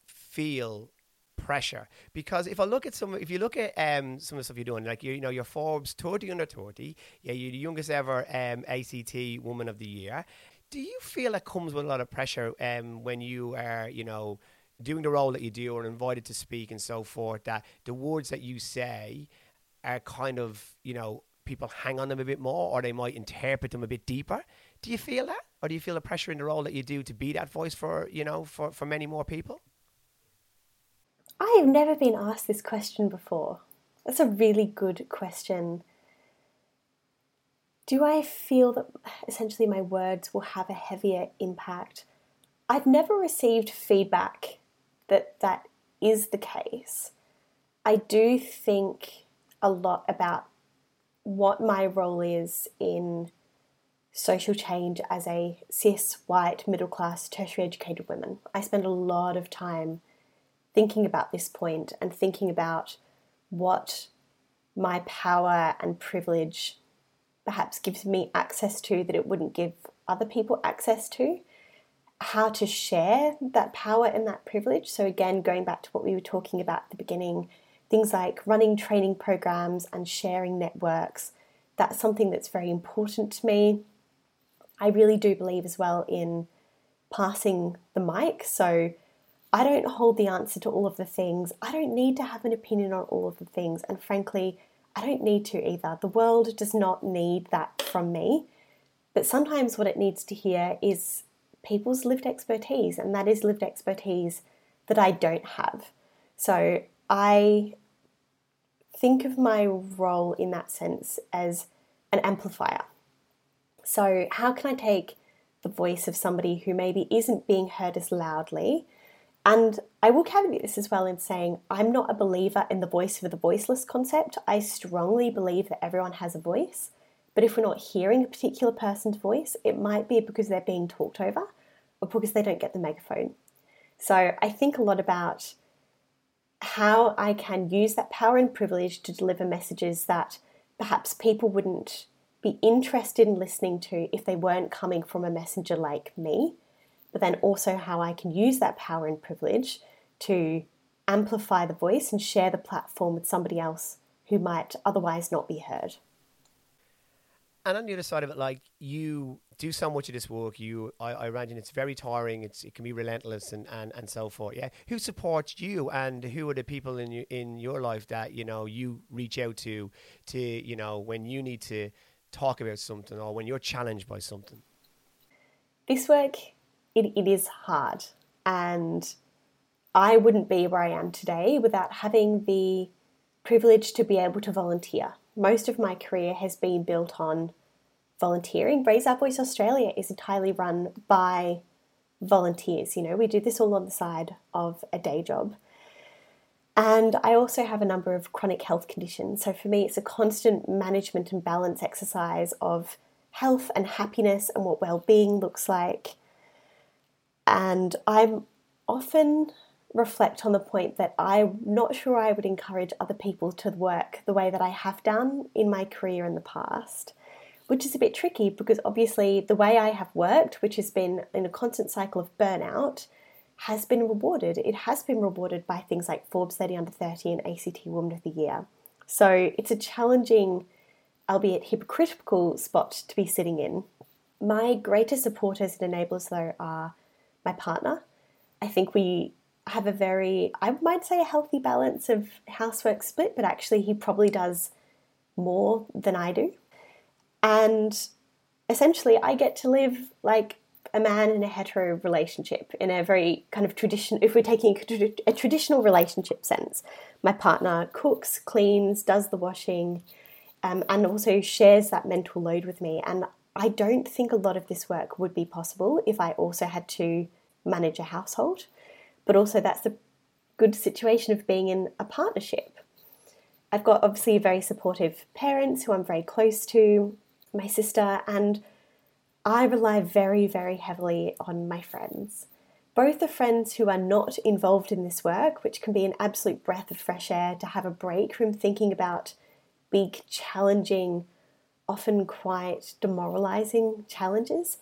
feel 0.06 0.90
pressure 1.38 1.88
because 2.12 2.46
if 2.46 2.60
I 2.60 2.64
look 2.64 2.84
at 2.84 2.94
some, 2.94 3.14
if 3.14 3.30
you 3.30 3.38
look 3.38 3.56
at 3.56 3.72
um, 3.76 4.20
some 4.20 4.36
of 4.36 4.40
the 4.40 4.44
stuff 4.44 4.58
you're 4.58 4.64
doing, 4.64 4.84
like 4.84 5.02
you, 5.02 5.12
you 5.12 5.20
know, 5.20 5.30
your 5.30 5.44
Forbes 5.44 5.92
30 5.92 6.30
under 6.30 6.44
30, 6.44 6.94
yeah, 7.22 7.32
you're 7.32 7.52
the 7.52 7.58
youngest 7.58 7.90
ever 7.90 8.26
um, 8.28 8.64
ACT 8.68 9.14
Woman 9.42 9.68
of 9.68 9.78
the 9.78 9.88
Year. 9.88 10.24
Do 10.70 10.80
you 10.80 10.98
feel 11.00 11.34
it 11.34 11.44
comes 11.46 11.72
with 11.72 11.86
a 11.86 11.88
lot 11.88 12.02
of 12.02 12.10
pressure 12.10 12.52
um, 12.60 13.02
when 13.02 13.22
you 13.22 13.54
are, 13.54 13.88
you 13.88 14.04
know, 14.04 14.38
doing 14.82 15.02
the 15.02 15.08
role 15.08 15.32
that 15.32 15.40
you 15.40 15.50
do 15.50 15.72
or 15.74 15.86
invited 15.86 16.26
to 16.26 16.34
speak 16.34 16.70
and 16.70 16.82
so 16.82 17.02
forth? 17.02 17.44
That 17.44 17.64
the 17.84 17.94
words 17.94 18.28
that 18.28 18.42
you 18.42 18.58
say 18.58 19.28
are 19.82 20.00
kind 20.00 20.38
of, 20.38 20.62
you 20.82 20.92
know, 20.92 21.22
people 21.48 21.68
hang 21.68 21.98
on 21.98 22.08
them 22.08 22.20
a 22.20 22.24
bit 22.24 22.38
more 22.38 22.70
or 22.70 22.80
they 22.80 22.92
might 22.92 23.16
interpret 23.16 23.72
them 23.72 23.82
a 23.82 23.88
bit 23.88 24.06
deeper. 24.06 24.44
Do 24.82 24.90
you 24.90 24.98
feel 24.98 25.26
that? 25.26 25.40
Or 25.60 25.68
do 25.68 25.74
you 25.74 25.80
feel 25.80 25.94
the 25.94 26.00
pressure 26.00 26.30
in 26.30 26.38
the 26.38 26.44
role 26.44 26.62
that 26.62 26.74
you 26.74 26.84
do 26.84 27.02
to 27.02 27.14
be 27.14 27.32
that 27.32 27.50
voice 27.50 27.74
for, 27.74 28.08
you 28.12 28.24
know, 28.24 28.44
for, 28.44 28.70
for 28.70 28.86
many 28.86 29.06
more 29.06 29.24
people? 29.24 29.60
I 31.40 31.56
have 31.58 31.66
never 31.66 31.96
been 31.96 32.14
asked 32.14 32.46
this 32.46 32.62
question 32.62 33.08
before. 33.08 33.60
That's 34.04 34.20
a 34.20 34.26
really 34.26 34.66
good 34.66 35.06
question. 35.08 35.82
Do 37.86 38.04
I 38.04 38.22
feel 38.22 38.72
that 38.74 38.86
essentially 39.26 39.66
my 39.66 39.80
words 39.80 40.34
will 40.34 40.42
have 40.42 40.68
a 40.68 40.74
heavier 40.74 41.28
impact? 41.40 42.04
I've 42.68 42.86
never 42.86 43.14
received 43.14 43.70
feedback 43.70 44.58
that 45.08 45.40
that 45.40 45.64
is 46.00 46.28
the 46.28 46.38
case. 46.38 47.12
I 47.84 47.96
do 47.96 48.38
think 48.38 49.24
a 49.62 49.70
lot 49.70 50.04
about 50.08 50.46
what 51.28 51.60
my 51.60 51.84
role 51.84 52.22
is 52.22 52.68
in 52.80 53.30
social 54.12 54.54
change 54.54 54.98
as 55.10 55.26
a 55.26 55.58
cis, 55.70 56.16
white, 56.26 56.66
middle 56.66 56.88
class, 56.88 57.28
tertiary 57.28 57.66
educated 57.66 58.08
woman. 58.08 58.38
I 58.54 58.62
spend 58.62 58.86
a 58.86 58.88
lot 58.88 59.36
of 59.36 59.50
time 59.50 60.00
thinking 60.74 61.04
about 61.04 61.30
this 61.30 61.50
point 61.50 61.92
and 62.00 62.14
thinking 62.14 62.48
about 62.48 62.96
what 63.50 64.06
my 64.74 65.00
power 65.00 65.74
and 65.80 66.00
privilege 66.00 66.78
perhaps 67.44 67.78
gives 67.78 68.06
me 68.06 68.30
access 68.34 68.80
to 68.80 69.04
that 69.04 69.14
it 69.14 69.26
wouldn't 69.26 69.52
give 69.52 69.74
other 70.08 70.24
people 70.24 70.58
access 70.64 71.10
to, 71.10 71.40
how 72.22 72.48
to 72.48 72.64
share 72.64 73.36
that 73.42 73.74
power 73.74 74.06
and 74.06 74.26
that 74.26 74.46
privilege. 74.46 74.88
So, 74.88 75.04
again, 75.04 75.42
going 75.42 75.66
back 75.66 75.82
to 75.82 75.90
what 75.90 76.06
we 76.06 76.14
were 76.14 76.20
talking 76.20 76.58
about 76.62 76.84
at 76.84 76.90
the 76.90 76.96
beginning, 76.96 77.50
things 77.90 78.12
like 78.12 78.46
running 78.46 78.76
training 78.76 79.16
programs 79.16 79.86
and 79.92 80.06
sharing 80.08 80.58
networks, 80.58 81.32
that's 81.76 81.98
something 81.98 82.30
that's 82.30 82.48
very 82.48 82.70
important 82.70 83.32
to 83.32 83.46
me. 83.46 83.80
I 84.80 84.88
really 84.88 85.16
do 85.16 85.34
believe 85.34 85.64
as 85.64 85.78
well 85.78 86.04
in 86.08 86.46
passing 87.12 87.76
the 87.94 88.00
mic. 88.00 88.44
So, 88.44 88.94
I 89.50 89.64
don't 89.64 89.86
hold 89.86 90.18
the 90.18 90.26
answer 90.26 90.60
to 90.60 90.68
all 90.68 90.86
of 90.86 90.98
the 90.98 91.06
things. 91.06 91.52
I 91.62 91.72
don't 91.72 91.94
need 91.94 92.16
to 92.18 92.22
have 92.22 92.44
an 92.44 92.52
opinion 92.52 92.92
on 92.92 93.04
all 93.04 93.26
of 93.26 93.38
the 93.38 93.46
things. 93.46 93.82
And 93.88 94.02
frankly, 94.02 94.58
I 94.94 95.06
don't 95.06 95.22
need 95.22 95.46
to 95.46 95.66
either. 95.66 95.98
The 96.00 96.06
world 96.06 96.54
does 96.56 96.74
not 96.74 97.02
need 97.02 97.46
that 97.50 97.80
from 97.80 98.12
me. 98.12 98.44
But 99.14 99.26
sometimes 99.26 99.78
what 99.78 99.86
it 99.86 99.96
needs 99.96 100.22
to 100.24 100.34
hear 100.34 100.78
is 100.82 101.22
people's 101.64 102.04
lived 102.04 102.26
expertise, 102.26 102.98
and 102.98 103.14
that 103.14 103.26
is 103.26 103.42
lived 103.42 103.62
expertise 103.62 104.42
that 104.86 104.98
I 104.98 105.10
don't 105.10 105.44
have. 105.44 105.90
So 106.36 106.82
I 107.08 107.74
think 108.96 109.24
of 109.24 109.38
my 109.38 109.66
role 109.66 110.34
in 110.34 110.50
that 110.50 110.70
sense 110.70 111.18
as 111.32 111.66
an 112.12 112.18
amplifier. 112.20 112.82
So, 113.84 114.26
how 114.32 114.52
can 114.52 114.70
I 114.70 114.74
take 114.74 115.16
the 115.62 115.68
voice 115.68 116.08
of 116.08 116.16
somebody 116.16 116.58
who 116.58 116.74
maybe 116.74 117.06
isn't 117.10 117.46
being 117.46 117.68
heard 117.68 117.96
as 117.96 118.12
loudly? 118.12 118.86
And 119.46 119.80
I 120.02 120.10
will 120.10 120.24
caveat 120.24 120.60
this 120.60 120.76
as 120.76 120.90
well 120.90 121.06
in 121.06 121.18
saying 121.18 121.60
I'm 121.70 121.90
not 121.90 122.10
a 122.10 122.14
believer 122.14 122.66
in 122.70 122.80
the 122.80 122.86
voice 122.86 123.18
for 123.18 123.28
the 123.28 123.36
voiceless 123.36 123.84
concept. 123.84 124.36
I 124.46 124.58
strongly 124.58 125.30
believe 125.30 125.70
that 125.70 125.82
everyone 125.82 126.14
has 126.14 126.34
a 126.34 126.40
voice, 126.40 126.90
but 127.34 127.44
if 127.44 127.56
we're 127.56 127.62
not 127.62 127.78
hearing 127.78 128.22
a 128.22 128.28
particular 128.28 128.72
person's 128.72 129.16
voice, 129.16 129.56
it 129.64 129.78
might 129.78 130.08
be 130.08 130.20
because 130.20 130.48
they're 130.48 130.60
being 130.60 130.86
talked 130.86 131.20
over 131.20 131.48
or 132.00 132.08
because 132.08 132.32
they 132.32 132.42
don't 132.42 132.60
get 132.60 132.74
the 132.74 132.78
megaphone. 132.78 133.34
So 133.96 134.34
I 134.42 134.48
think 134.50 134.76
a 134.76 134.82
lot 134.82 135.00
about 135.00 135.54
how 136.60 137.14
I 137.16 137.34
can 137.34 137.70
use 137.70 137.94
that 137.94 138.10
power 138.10 138.36
and 138.36 138.52
privilege 138.52 139.02
to 139.02 139.12
deliver 139.12 139.44
messages 139.44 140.04
that 140.06 140.38
perhaps 140.78 141.14
people 141.14 141.48
wouldn't 141.48 142.06
be 142.42 142.58
interested 142.62 143.26
in 143.26 143.38
listening 143.38 143.80
to 143.80 144.08
if 144.12 144.24
they 144.24 144.36
weren't 144.36 144.70
coming 144.70 145.02
from 145.02 145.24
a 145.24 145.30
messenger 145.30 145.76
like 145.76 146.16
me 146.16 146.54
but 147.12 147.20
then 147.20 147.36
also 147.36 147.76
how 147.76 148.00
I 148.00 148.12
can 148.12 148.30
use 148.30 148.58
that 148.58 148.76
power 148.76 149.06
and 149.06 149.20
privilege 149.20 149.80
to 150.20 150.62
amplify 151.06 151.66
the 151.66 151.74
voice 151.74 152.12
and 152.12 152.20
share 152.20 152.50
the 152.50 152.58
platform 152.58 153.14
with 153.14 153.26
somebody 153.26 153.58
else 153.58 153.98
who 154.28 154.38
might 154.38 154.76
otherwise 154.84 155.32
not 155.32 155.48
be 155.48 155.58
heard. 155.58 155.96
And 157.64 157.76
on 157.76 157.86
the 157.86 157.94
other 157.94 158.02
side 158.02 158.24
of 158.24 158.30
it, 158.30 158.36
like 158.36 158.60
you 158.78 159.40
do 159.58 159.72
so 159.72 159.90
much 159.90 160.08
of 160.08 160.14
this 160.14 160.30
work, 160.30 160.58
you 160.58 160.92
I, 161.00 161.12
I 161.12 161.28
imagine 161.28 161.58
it's 161.58 161.70
very 161.70 161.94
tiring. 161.94 162.42
It's 162.42 162.64
it 162.64 162.74
can 162.74 162.84
be 162.84 162.92
relentless 162.92 163.52
and, 163.52 163.66
and, 163.70 163.92
and 163.94 164.08
so 164.08 164.28
forth. 164.28 164.56
Yeah, 164.56 164.68
who 164.88 164.98
supports 164.98 165.60
you, 165.60 165.90
and 165.90 166.24
who 166.24 166.48
are 166.50 166.54
the 166.54 166.64
people 166.64 166.98
in 166.98 167.10
you, 167.10 167.24
in 167.30 167.58
your 167.58 167.80
life 167.80 168.06
that 168.08 168.32
you 168.32 168.44
know 168.44 168.66
you 168.66 169.02
reach 169.10 169.38
out 169.38 169.56
to 169.58 169.90
to 170.26 170.38
you 170.38 170.76
know 170.76 170.98
when 170.98 171.26
you 171.26 171.42
need 171.42 171.60
to 171.62 171.90
talk 172.30 172.60
about 172.60 172.78
something 172.78 173.18
or 173.18 173.34
when 173.34 173.46
you're 173.46 173.58
challenged 173.58 174.08
by 174.08 174.18
something. 174.18 174.62
This 175.86 176.08
work 176.08 176.36
it, 176.98 177.12
it 177.16 177.28
is 177.28 177.46
hard. 177.46 178.04
And 178.44 179.14
I 179.94 180.16
wouldn't 180.16 180.48
be 180.48 180.66
where 180.66 180.82
I 180.82 180.90
am 180.90 181.12
today 181.12 181.58
without 181.58 181.92
having 181.92 182.44
the 182.44 182.88
privilege 183.44 183.92
to 183.94 184.04
be 184.04 184.18
able 184.18 184.40
to 184.42 184.52
volunteer. 184.52 185.14
Most 185.36 185.68
of 185.68 185.78
my 185.78 185.94
career 185.94 186.34
has 186.34 186.56
been 186.56 186.82
built 186.82 187.20
on 187.20 187.52
volunteering. 188.20 188.82
Raise 188.84 189.06
Our 189.06 189.16
Voice 189.16 189.38
Australia 189.38 189.92
is 189.96 190.10
entirely 190.10 190.52
run 190.52 190.92
by 191.06 191.60
volunteers. 192.20 192.96
You 192.96 193.02
know, 193.02 193.16
we 193.16 193.26
do 193.26 193.40
this 193.40 193.60
all 193.60 193.74
on 193.74 193.84
the 193.84 193.90
side 193.90 194.34
of 194.52 194.84
a 194.92 194.98
day 194.98 195.22
job. 195.22 195.56
And 196.76 197.16
I 197.24 197.34
also 197.34 197.64
have 197.64 197.82
a 197.82 197.86
number 197.86 198.14
of 198.14 198.32
chronic 198.32 198.62
health 198.62 198.86
conditions. 198.86 199.42
So 199.44 199.52
for 199.52 199.68
me, 199.68 199.84
it's 199.84 199.96
a 199.96 200.02
constant 200.02 200.68
management 200.68 201.32
and 201.32 201.42
balance 201.42 201.82
exercise 201.82 202.52
of 202.60 202.96
health 203.32 203.70
and 203.74 203.86
happiness 203.86 204.50
and 204.54 204.64
what 204.64 204.80
well 204.80 205.04
being 205.06 205.38
looks 205.38 205.68
like 205.68 206.16
and 207.48 207.96
I'm 208.06 208.44
often 208.86 209.50
reflect 209.94 210.44
on 210.44 210.52
the 210.52 210.60
point 210.60 210.98
that 210.98 211.14
I'm 211.18 211.58
not 211.64 211.94
sure 211.94 212.16
I 212.18 212.32
would 212.32 212.44
encourage 212.44 212.92
other 213.00 213.14
people 213.14 213.52
to 213.52 213.70
work 213.70 214.20
the 214.26 214.34
way 214.34 214.50
that 214.50 214.60
I 214.60 214.68
have 214.68 215.02
done 215.02 215.46
in 215.54 215.70
my 215.70 215.86
career 215.86 216.26
in 216.26 216.34
the 216.34 216.42
past, 216.42 217.14
which 217.68 217.86
is 217.86 217.94
a 217.94 217.98
bit 217.98 218.14
tricky 218.14 218.50
because 218.50 218.80
obviously 218.84 219.40
the 219.40 219.54
way 219.54 219.78
I 219.78 219.90
have 219.90 220.08
worked, 220.14 220.60
which 220.60 220.76
has 220.76 220.90
been 220.90 221.24
in 221.32 221.46
a 221.46 221.50
constant 221.50 221.90
cycle 221.90 222.20
of 222.20 222.36
burnout, 222.38 223.06
has 223.62 223.84
been 223.84 224.08
rewarded. 224.08 224.58
It 224.58 224.74
has 224.74 225.02
been 225.02 225.20
rewarded 225.20 225.66
by 225.66 225.78
things 225.78 226.08
like 226.08 226.28
Forbes 226.30 226.56
30 226.56 226.76
Under 226.76 226.90
30 226.90 227.32
and 227.32 227.46
ACT 227.46 227.80
Woman 227.84 228.12
of 228.12 228.22
the 228.22 228.30
Year. 228.30 228.66
So 229.06 229.52
it's 229.58 229.70
a 229.70 229.76
challenging, 229.76 230.64
albeit 231.28 231.64
hypocritical, 231.64 232.56
spot 232.56 233.02
to 233.06 233.14
be 233.14 233.26
sitting 233.26 233.58
in. 233.58 233.84
My 234.40 234.74
greatest 234.74 235.22
supporters 235.22 235.76
and 235.80 235.92
enablers, 235.92 236.30
though, 236.30 236.54
are 236.58 236.94
my 237.44 237.52
partner. 237.52 238.02
I 238.62 238.68
think 238.68 238.94
we 238.94 239.32
have 239.66 239.86
a 239.86 239.92
very, 239.92 240.52
I 240.62 240.70
might 240.80 241.04
say, 241.04 241.20
a 241.20 241.24
healthy 241.24 241.58
balance 241.58 242.08
of 242.08 242.28
housework 242.48 243.02
split, 243.02 243.36
but 243.36 243.44
actually, 243.44 243.82
he 243.82 243.92
probably 243.92 244.30
does 244.30 244.70
more 245.36 245.86
than 245.94 246.16
I 246.16 246.32
do. 246.32 246.54
And 247.42 248.08
essentially, 248.68 249.18
I 249.22 249.34
get 249.34 249.56
to 249.56 249.70
live 249.70 249.96
like 250.22 250.56
a 250.94 251.00
man 251.00 251.30
in 251.30 251.42
a 251.42 251.48
hetero 251.48 252.00
relationship 252.02 252.72
in 252.80 252.90
a 252.90 253.04
very 253.04 253.44
kind 253.50 253.66
of 253.66 253.74
tradition, 253.74 254.18
if 254.22 254.34
we're 254.34 254.42
taking 254.42 254.76
a 255.26 255.32
traditional 255.32 255.82
relationship 255.82 256.44
sense. 256.44 256.82
My 257.22 257.32
partner 257.32 257.90
cooks, 257.92 258.38
cleans, 258.38 259.02
does 259.02 259.28
the 259.28 259.36
washing, 259.36 260.02
um, 260.62 260.82
and 260.88 261.06
also 261.06 261.40
shares 261.40 261.90
that 261.90 262.06
mental 262.06 262.40
load 262.42 262.64
with 262.64 262.80
me. 262.80 263.02
And 263.06 263.26
I 263.54 263.68
don't 263.68 264.08
think 264.08 264.32
a 264.32 264.36
lot 264.36 264.56
of 264.56 264.68
this 264.68 264.88
work 264.88 265.18
would 265.18 265.34
be 265.34 265.44
possible 265.44 266.02
if 266.06 266.20
I 266.20 266.32
also 266.32 266.66
had 266.66 266.88
to 266.90 267.28
manage 267.64 267.98
a 267.98 268.04
household. 268.04 268.66
but 269.28 269.36
also 269.36 269.60
that's 269.60 269.82
the 269.82 269.94
good 270.56 270.74
situation 270.74 271.32
of 271.34 271.46
being 271.46 271.68
in 271.68 271.90
a 272.00 272.04
partnership. 272.04 272.78
I've 273.70 273.84
got 273.84 274.02
obviously 274.02 274.38
very 274.38 274.62
supportive 274.62 275.26
parents 275.34 275.84
who 275.84 275.92
I'm 275.92 276.02
very 276.02 276.22
close 276.22 276.64
to, 276.66 277.16
my 277.52 277.66
sister, 277.66 278.20
and 278.26 278.62
I 279.44 279.64
rely 279.64 280.00
very, 280.00 280.46
very 280.46 280.76
heavily 280.76 281.34
on 281.40 281.68
my 281.68 281.80
friends. 281.80 282.46
Both 282.94 283.20
the 283.20 283.28
friends 283.28 283.74
who 283.74 283.88
are 283.88 283.98
not 283.98 284.38
involved 284.38 284.90
in 284.90 285.04
this 285.04 285.22
work, 285.22 285.62
which 285.62 285.80
can 285.80 285.92
be 285.92 286.04
an 286.04 286.14
absolute 286.18 286.64
breath 286.64 286.90
of 286.90 286.98
fresh 286.98 287.30
air 287.30 287.54
to 287.60 287.66
have 287.66 287.86
a 287.86 287.90
break 287.90 288.34
from 288.34 288.52
thinking 288.52 288.92
about 288.92 289.34
big, 289.90 290.20
challenging, 290.28 291.24
often 291.88 292.26
quite 292.26 292.94
demoralizing 293.00 294.04
challenges, 294.08 294.78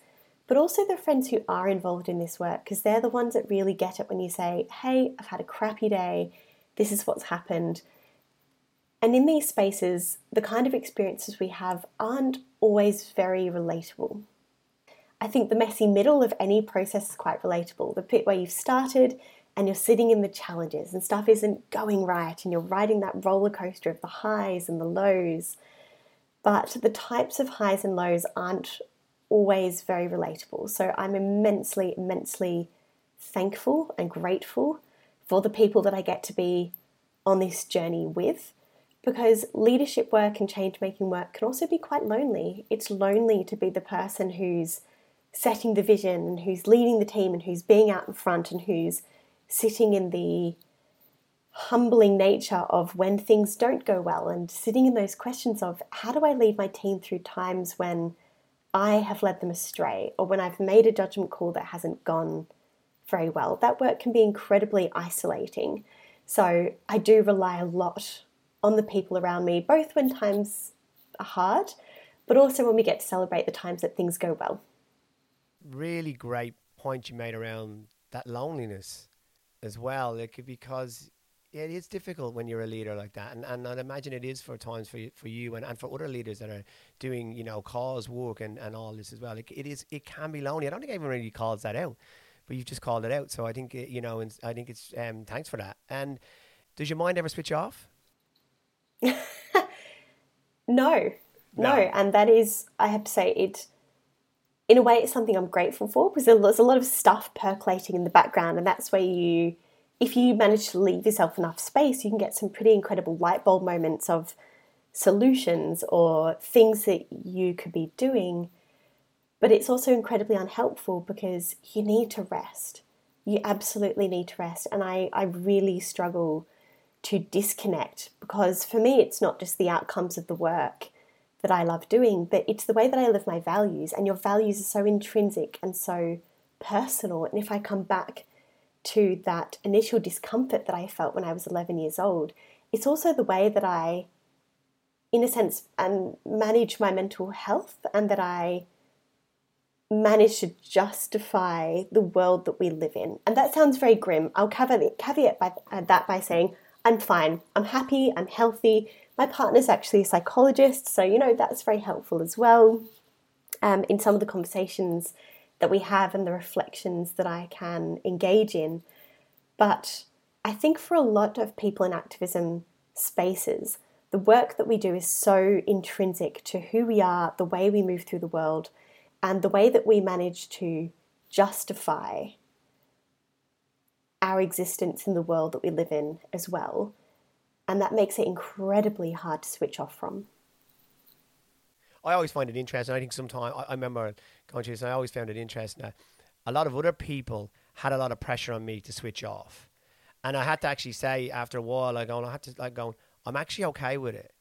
but 0.47 0.57
also 0.57 0.85
the 0.85 0.97
friends 0.97 1.29
who 1.29 1.43
are 1.47 1.69
involved 1.69 2.09
in 2.09 2.19
this 2.19 2.39
work, 2.39 2.63
because 2.63 2.81
they're 2.81 3.01
the 3.01 3.09
ones 3.09 3.33
that 3.33 3.49
really 3.49 3.73
get 3.73 3.99
it 3.99 4.09
when 4.09 4.19
you 4.19 4.29
say, 4.29 4.67
Hey, 4.81 5.13
I've 5.19 5.27
had 5.27 5.39
a 5.39 5.45
crappy 5.45 5.89
day, 5.89 6.31
this 6.75 6.91
is 6.91 7.05
what's 7.05 7.23
happened. 7.23 7.81
And 9.01 9.15
in 9.15 9.25
these 9.25 9.47
spaces, 9.47 10.17
the 10.31 10.41
kind 10.41 10.65
of 10.65 10.73
experiences 10.73 11.39
we 11.39 11.49
have 11.49 11.85
aren't 11.99 12.39
always 12.59 13.11
very 13.15 13.45
relatable. 13.45 14.21
I 15.19 15.27
think 15.27 15.49
the 15.49 15.55
messy 15.55 15.87
middle 15.87 16.23
of 16.23 16.33
any 16.39 16.61
process 16.61 17.09
is 17.09 17.15
quite 17.15 17.41
relatable. 17.41 17.95
The 17.95 18.01
bit 18.01 18.25
where 18.25 18.35
you've 18.35 18.51
started 18.51 19.19
and 19.55 19.67
you're 19.67 19.75
sitting 19.75 20.11
in 20.11 20.21
the 20.21 20.27
challenges 20.27 20.93
and 20.93 21.03
stuff 21.03 21.27
isn't 21.27 21.69
going 21.71 22.05
right 22.05 22.43
and 22.43 22.51
you're 22.51 22.61
riding 22.61 22.99
that 22.99 23.25
roller 23.25 23.49
coaster 23.49 23.89
of 23.89 24.01
the 24.01 24.07
highs 24.07 24.69
and 24.69 24.79
the 24.79 24.85
lows. 24.85 25.57
But 26.43 26.77
the 26.81 26.89
types 26.89 27.39
of 27.39 27.49
highs 27.49 27.83
and 27.83 27.95
lows 27.95 28.25
aren't 28.35 28.79
always 29.29 29.81
very 29.81 30.07
relatable. 30.07 30.69
So 30.69 30.93
I'm 30.97 31.15
immensely, 31.15 31.93
immensely 31.97 32.69
thankful 33.19 33.93
and 33.97 34.09
grateful 34.09 34.79
for 35.25 35.41
the 35.41 35.49
people 35.49 35.81
that 35.81 35.93
I 35.93 36.01
get 36.01 36.23
to 36.23 36.33
be 36.33 36.71
on 37.25 37.39
this 37.39 37.63
journey 37.63 38.05
with 38.05 38.53
because 39.07 39.45
leadership 39.53 40.11
work 40.11 40.41
and 40.41 40.49
change 40.49 40.81
making 40.81 41.09
work 41.09 41.31
can 41.31 41.45
also 41.45 41.65
be 41.65 41.77
quite 41.77 42.03
lonely. 42.03 42.65
It's 42.69 42.91
lonely 42.91 43.45
to 43.45 43.55
be 43.55 43.69
the 43.69 43.79
person 43.79 44.31
who's 44.31 44.81
setting 45.31 45.75
the 45.75 45.81
vision 45.81 46.27
and 46.27 46.39
who's 46.41 46.67
leading 46.67 46.99
the 46.99 47.05
team 47.05 47.33
and 47.33 47.43
who's 47.43 47.61
being 47.61 47.89
out 47.89 48.05
in 48.09 48.13
front 48.13 48.51
and 48.51 48.63
who's 48.63 49.03
sitting 49.47 49.93
in 49.93 50.09
the 50.09 50.55
humbling 51.51 52.17
nature 52.17 52.65
of 52.69 52.97
when 52.97 53.17
things 53.17 53.55
don't 53.55 53.85
go 53.85 54.01
well 54.01 54.27
and 54.27 54.51
sitting 54.51 54.85
in 54.85 54.93
those 54.93 55.15
questions 55.15 55.63
of 55.63 55.81
how 55.91 56.11
do 56.11 56.25
I 56.25 56.33
lead 56.33 56.57
my 56.57 56.67
team 56.67 56.99
through 56.99 57.19
times 57.19 57.79
when 57.79 58.13
I 58.73 58.95
have 58.95 59.23
led 59.23 59.39
them 59.39 59.51
astray 59.51 60.11
or 60.19 60.25
when 60.25 60.41
I've 60.41 60.59
made 60.59 60.85
a 60.85 60.91
judgment 60.91 61.29
call 61.29 61.53
that 61.53 61.67
hasn't 61.67 62.03
gone 62.03 62.47
very 63.09 63.29
well. 63.29 63.55
That 63.55 63.79
work 63.79 64.01
can 64.01 64.11
be 64.11 64.21
incredibly 64.21 64.91
isolating. 64.93 65.85
So 66.25 66.73
I 66.89 66.97
do 66.97 67.23
rely 67.23 67.59
a 67.59 67.65
lot 67.65 68.23
on 68.63 68.75
the 68.75 68.83
people 68.83 69.17
around 69.17 69.45
me, 69.45 69.59
both 69.59 69.95
when 69.95 70.09
times 70.09 70.73
are 71.19 71.25
hard, 71.25 71.73
but 72.25 72.37
also 72.37 72.65
when 72.65 72.75
we 72.75 72.83
get 72.83 72.99
to 72.99 73.07
celebrate 73.07 73.45
the 73.45 73.51
times 73.51 73.81
that 73.81 73.95
things 73.95 74.17
go 74.17 74.37
well. 74.39 74.61
Really 75.69 76.13
great 76.13 76.55
point 76.77 77.09
you 77.09 77.15
made 77.15 77.33
around 77.33 77.85
that 78.11 78.27
loneliness 78.27 79.07
as 79.63 79.77
well. 79.77 80.15
Like 80.15 80.39
because 80.45 81.11
it 81.53 81.71
is 81.71 81.87
difficult 81.87 82.33
when 82.33 82.47
you're 82.47 82.61
a 82.61 82.67
leader 82.67 82.95
like 82.95 83.13
that, 83.13 83.35
and, 83.35 83.45
and 83.45 83.67
I'd 83.67 83.79
imagine 83.79 84.13
it 84.13 84.25
is 84.25 84.41
for 84.41 84.57
times 84.57 84.89
for 84.89 84.97
you, 84.97 85.11
for 85.15 85.27
you 85.27 85.55
and, 85.55 85.65
and 85.65 85.79
for 85.79 85.93
other 85.93 86.07
leaders 86.07 86.39
that 86.39 86.49
are 86.49 86.63
doing 86.99 87.31
you 87.33 87.43
know 87.43 87.61
cause 87.61 88.09
work 88.09 88.41
and, 88.41 88.57
and 88.57 88.75
all 88.75 88.93
this 88.93 89.13
as 89.13 89.19
well. 89.19 89.35
Like 89.35 89.51
it 89.51 89.65
is, 89.65 89.85
it 89.89 90.05
can 90.05 90.31
be 90.31 90.41
lonely. 90.41 90.67
I 90.67 90.69
don't 90.69 90.79
think 90.79 90.91
anyone 90.91 91.09
really 91.09 91.31
calls 91.31 91.61
that 91.63 91.75
out, 91.75 91.95
but 92.47 92.57
you've 92.57 92.65
just 92.65 92.81
called 92.81 93.05
it 93.05 93.11
out. 93.11 93.31
So 93.31 93.45
I 93.45 93.53
think 93.53 93.73
you 93.73 94.01
know, 94.01 94.19
and 94.19 94.33
I 94.43 94.53
think 94.53 94.69
it's 94.69 94.93
um, 94.97 95.25
thanks 95.25 95.49
for 95.49 95.57
that. 95.57 95.77
And 95.89 96.19
does 96.75 96.89
your 96.89 96.97
mind 96.97 97.17
ever 97.17 97.29
switch 97.29 97.51
off? 97.51 97.87
no, 99.01 99.63
no, 100.67 101.13
no, 101.55 101.75
and 101.93 102.13
that 102.13 102.29
is, 102.29 102.65
I 102.79 102.87
have 102.87 103.03
to 103.05 103.11
say, 103.11 103.31
it. 103.31 103.67
In 104.67 104.77
a 104.77 104.81
way, 104.81 104.95
it's 104.95 105.13
something 105.13 105.35
I'm 105.37 105.47
grateful 105.47 105.87
for 105.87 106.09
because 106.09 106.25
there's 106.25 106.59
a 106.59 106.63
lot 106.63 106.77
of 106.77 106.85
stuff 106.85 107.33
percolating 107.33 107.95
in 107.95 108.03
the 108.03 108.09
background, 108.09 108.57
and 108.57 108.67
that's 108.67 108.91
where 108.91 109.01
you, 109.01 109.55
if 109.99 110.17
you 110.17 110.33
manage 110.33 110.69
to 110.69 110.79
leave 110.79 111.05
yourself 111.05 111.37
enough 111.37 111.59
space, 111.59 112.03
you 112.03 112.11
can 112.11 112.17
get 112.17 112.35
some 112.35 112.49
pretty 112.49 112.73
incredible 112.73 113.15
light 113.17 113.45
bulb 113.45 113.63
moments 113.63 114.09
of 114.09 114.35
solutions 114.97 115.83
or 115.89 116.35
things 116.41 116.85
that 116.85 117.05
you 117.11 117.53
could 117.53 117.71
be 117.71 117.91
doing. 117.97 118.49
But 119.39 119.51
it's 119.51 119.69
also 119.69 119.93
incredibly 119.93 120.35
unhelpful 120.35 121.01
because 121.01 121.55
you 121.73 121.83
need 121.83 122.09
to 122.11 122.23
rest. 122.23 122.81
You 123.23 123.39
absolutely 123.43 124.07
need 124.07 124.29
to 124.29 124.35
rest. 124.39 124.67
And 124.71 124.83
I, 124.83 125.09
I 125.13 125.23
really 125.23 125.79
struggle 125.79 126.47
to 127.07 127.19
disconnect 127.19 128.09
because 128.19 128.65
for 128.65 128.81
me, 128.81 128.99
it's 128.99 129.21
not 129.21 129.39
just 129.39 129.57
the 129.57 129.69
outcomes 129.69 130.17
of 130.17 130.27
the 130.27 130.35
work 130.35 130.89
that 131.41 131.51
I 131.51 131.63
love 131.63 131.87
doing, 131.87 132.25
but 132.25 132.43
it's 132.49 132.65
the 132.65 132.73
way 132.73 132.89
that 132.89 132.99
I 132.99 133.07
live 133.07 133.25
my 133.25 133.39
values. 133.39 133.93
And 133.93 134.05
your 134.05 134.17
values 134.17 134.59
are 134.59 134.65
so 134.65 134.85
intrinsic 134.85 135.57
and 135.63 135.73
so 135.73 136.19
personal. 136.59 137.23
And 137.23 137.41
if 137.41 137.49
I 137.49 137.59
come 137.59 137.83
back 137.83 138.25
to 138.85 139.21
that 139.23 139.57
initial 139.63 139.99
discomfort 139.99 140.65
that 140.65 140.75
I 140.75 140.87
felt 140.87 141.15
when 141.15 141.23
I 141.23 141.31
was 141.31 141.47
11 141.47 141.77
years 141.77 141.97
old, 141.97 142.33
it's 142.73 142.85
also 142.85 143.13
the 143.13 143.23
way 143.23 143.47
that 143.47 143.63
I, 143.63 144.07
in 145.13 145.23
a 145.23 145.29
sense, 145.29 145.63
um, 145.77 146.17
manage 146.25 146.77
my 146.77 146.91
mental 146.91 147.29
health 147.29 147.85
and 147.93 148.09
that 148.09 148.19
I 148.19 148.65
manage 149.89 150.41
to 150.41 150.51
justify 150.61 151.83
the 151.89 152.01
world 152.01 152.43
that 152.43 152.59
we 152.59 152.69
live 152.69 152.97
in. 152.97 153.19
And 153.25 153.37
that 153.37 153.53
sounds 153.53 153.77
very 153.77 153.95
grim. 153.95 154.29
I'll 154.35 154.49
caveat 154.49 155.39
by, 155.39 155.53
uh, 155.71 155.79
that 155.79 156.05
by 156.05 156.19
saying 156.19 156.53
I'm 156.87 156.99
fine. 157.01 157.41
I'm 157.53 157.65
happy. 157.65 158.13
I'm 158.15 158.27
healthy. 158.27 158.89
My 159.17 159.25
partner's 159.25 159.67
actually 159.67 160.03
a 160.03 160.05
psychologist, 160.05 160.87
so 160.87 161.03
you 161.03 161.19
know 161.19 161.35
that's 161.35 161.61
very 161.61 161.79
helpful 161.79 162.21
as 162.21 162.37
well. 162.37 162.81
Um, 163.61 163.83
in 163.89 163.99
some 163.99 164.13
of 164.13 164.21
the 164.21 164.25
conversations 164.25 165.13
that 165.59 165.69
we 165.69 165.79
have 165.79 166.15
and 166.15 166.25
the 166.25 166.31
reflections 166.31 167.11
that 167.13 167.27
I 167.27 167.49
can 167.51 167.99
engage 168.05 168.55
in. 168.55 168.83
But 169.57 170.05
I 170.45 170.53
think 170.53 170.79
for 170.79 170.95
a 170.95 171.01
lot 171.01 171.37
of 171.37 171.57
people 171.57 171.85
in 171.85 171.91
activism 171.91 172.63
spaces, 172.93 173.79
the 174.11 174.17
work 174.17 174.55
that 174.55 174.67
we 174.67 174.77
do 174.77 174.95
is 174.95 175.09
so 175.09 175.61
intrinsic 175.67 176.41
to 176.45 176.61
who 176.61 176.85
we 176.85 177.01
are, 177.01 177.33
the 177.37 177.43
way 177.43 177.69
we 177.69 177.81
move 177.81 178.03
through 178.03 178.19
the 178.19 178.27
world, 178.27 178.69
and 179.21 179.41
the 179.41 179.49
way 179.49 179.67
that 179.67 179.85
we 179.85 179.99
manage 179.99 180.47
to 180.49 180.91
justify 181.29 182.27
our 184.21 184.41
existence 184.41 185.07
in 185.07 185.13
the 185.13 185.21
world 185.21 185.51
that 185.51 185.63
we 185.63 185.69
live 185.69 185.91
in 185.91 186.19
as 186.33 186.49
well. 186.49 186.93
And 187.67 187.81
that 187.81 187.93
makes 187.93 188.17
it 188.17 188.25
incredibly 188.25 189.11
hard 189.11 189.43
to 189.43 189.49
switch 189.49 189.79
off 189.79 189.95
from. 189.95 190.25
I 192.03 192.13
always 192.13 192.31
find 192.31 192.49
it 192.49 192.55
interesting. 192.55 192.95
I 192.95 192.99
think 192.99 193.11
sometimes 193.11 193.53
I, 193.55 193.63
I 193.63 193.71
remember 193.73 194.15
going 194.51 194.63
to 194.63 194.71
this, 194.71 194.81
and 194.81 194.89
I 194.89 194.93
always 194.93 195.11
found 195.11 195.29
it 195.29 195.35
interesting 195.35 195.83
that 195.83 195.93
a 196.45 196.51
lot 196.51 196.65
of 196.65 196.75
other 196.75 196.93
people 196.93 197.51
had 197.73 197.91
a 197.91 197.97
lot 197.97 198.13
of 198.13 198.19
pressure 198.19 198.53
on 198.53 198.63
me 198.63 198.79
to 198.79 198.93
switch 198.93 199.23
off, 199.25 199.67
and 200.23 200.37
I 200.37 200.43
had 200.43 200.61
to 200.61 200.67
actually 200.67 200.93
say 200.93 201.29
after 201.29 201.57
a 201.57 201.61
while, 201.61 201.93
like, 201.93 202.07
going, 202.07 202.23
I 202.23 202.31
had 202.31 202.43
to 202.43 202.55
like 202.57 202.73
going, 202.73 202.95
I'm 203.25 203.35
actually 203.35 203.65
okay 203.65 203.97
with 203.97 204.15
it, 204.15 204.31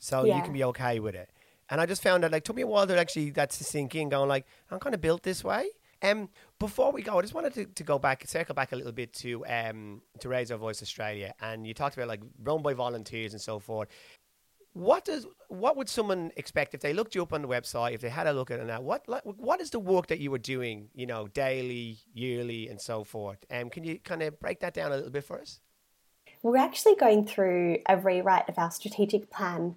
so 0.00 0.24
yeah. 0.24 0.36
you 0.36 0.42
can 0.42 0.52
be 0.52 0.64
okay 0.64 0.98
with 0.98 1.14
it. 1.14 1.30
And 1.70 1.80
I 1.80 1.86
just 1.86 2.02
found 2.02 2.24
that 2.24 2.32
like 2.32 2.42
took 2.42 2.56
me 2.56 2.62
a 2.62 2.66
while 2.66 2.86
to 2.88 2.98
actually 2.98 3.30
that's 3.30 3.56
to 3.58 3.64
sink 3.64 3.94
in, 3.94 4.08
going 4.08 4.28
like, 4.28 4.44
I'm 4.70 4.80
kind 4.80 4.94
of 4.94 5.00
built 5.00 5.22
this 5.22 5.44
way. 5.44 5.68
Um, 6.02 6.28
before 6.58 6.92
we 6.92 7.02
go, 7.02 7.18
I 7.18 7.22
just 7.22 7.34
wanted 7.34 7.54
to, 7.54 7.64
to 7.66 7.84
go 7.84 7.98
back, 7.98 8.26
circle 8.26 8.54
back 8.54 8.72
a 8.72 8.76
little 8.76 8.92
bit 8.92 9.12
to 9.14 9.46
um, 9.46 10.02
to 10.20 10.28
Raise 10.28 10.50
Our 10.50 10.58
Voice 10.58 10.82
Australia, 10.82 11.34
and 11.40 11.66
you 11.66 11.74
talked 11.74 11.96
about 11.96 12.08
like 12.08 12.20
run 12.42 12.62
by 12.62 12.74
volunteers 12.74 13.32
and 13.32 13.40
so 13.40 13.58
forth. 13.58 13.88
What 14.74 15.04
does 15.04 15.26
what 15.48 15.76
would 15.76 15.88
someone 15.88 16.32
expect 16.36 16.74
if 16.74 16.80
they 16.80 16.92
looked 16.92 17.14
you 17.14 17.22
up 17.22 17.32
on 17.32 17.42
the 17.42 17.48
website, 17.48 17.92
if 17.92 18.00
they 18.00 18.08
had 18.08 18.26
a 18.26 18.32
look 18.32 18.50
at 18.50 18.58
it 18.58 18.66
now? 18.66 18.80
What 18.80 19.06
like, 19.06 19.22
what 19.24 19.60
is 19.60 19.70
the 19.70 19.78
work 19.78 20.08
that 20.08 20.18
you 20.18 20.30
were 20.30 20.38
doing, 20.38 20.88
you 20.94 21.06
know, 21.06 21.28
daily, 21.28 21.98
yearly, 22.14 22.68
and 22.68 22.80
so 22.80 23.04
forth? 23.04 23.38
Um, 23.50 23.70
can 23.70 23.84
you 23.84 23.98
kind 23.98 24.22
of 24.22 24.40
break 24.40 24.60
that 24.60 24.74
down 24.74 24.90
a 24.92 24.96
little 24.96 25.10
bit 25.10 25.24
for 25.24 25.40
us? 25.40 25.60
We're 26.42 26.56
actually 26.56 26.96
going 26.96 27.26
through 27.26 27.78
a 27.88 27.96
rewrite 27.96 28.48
of 28.48 28.58
our 28.58 28.70
strategic 28.70 29.30
plan 29.30 29.76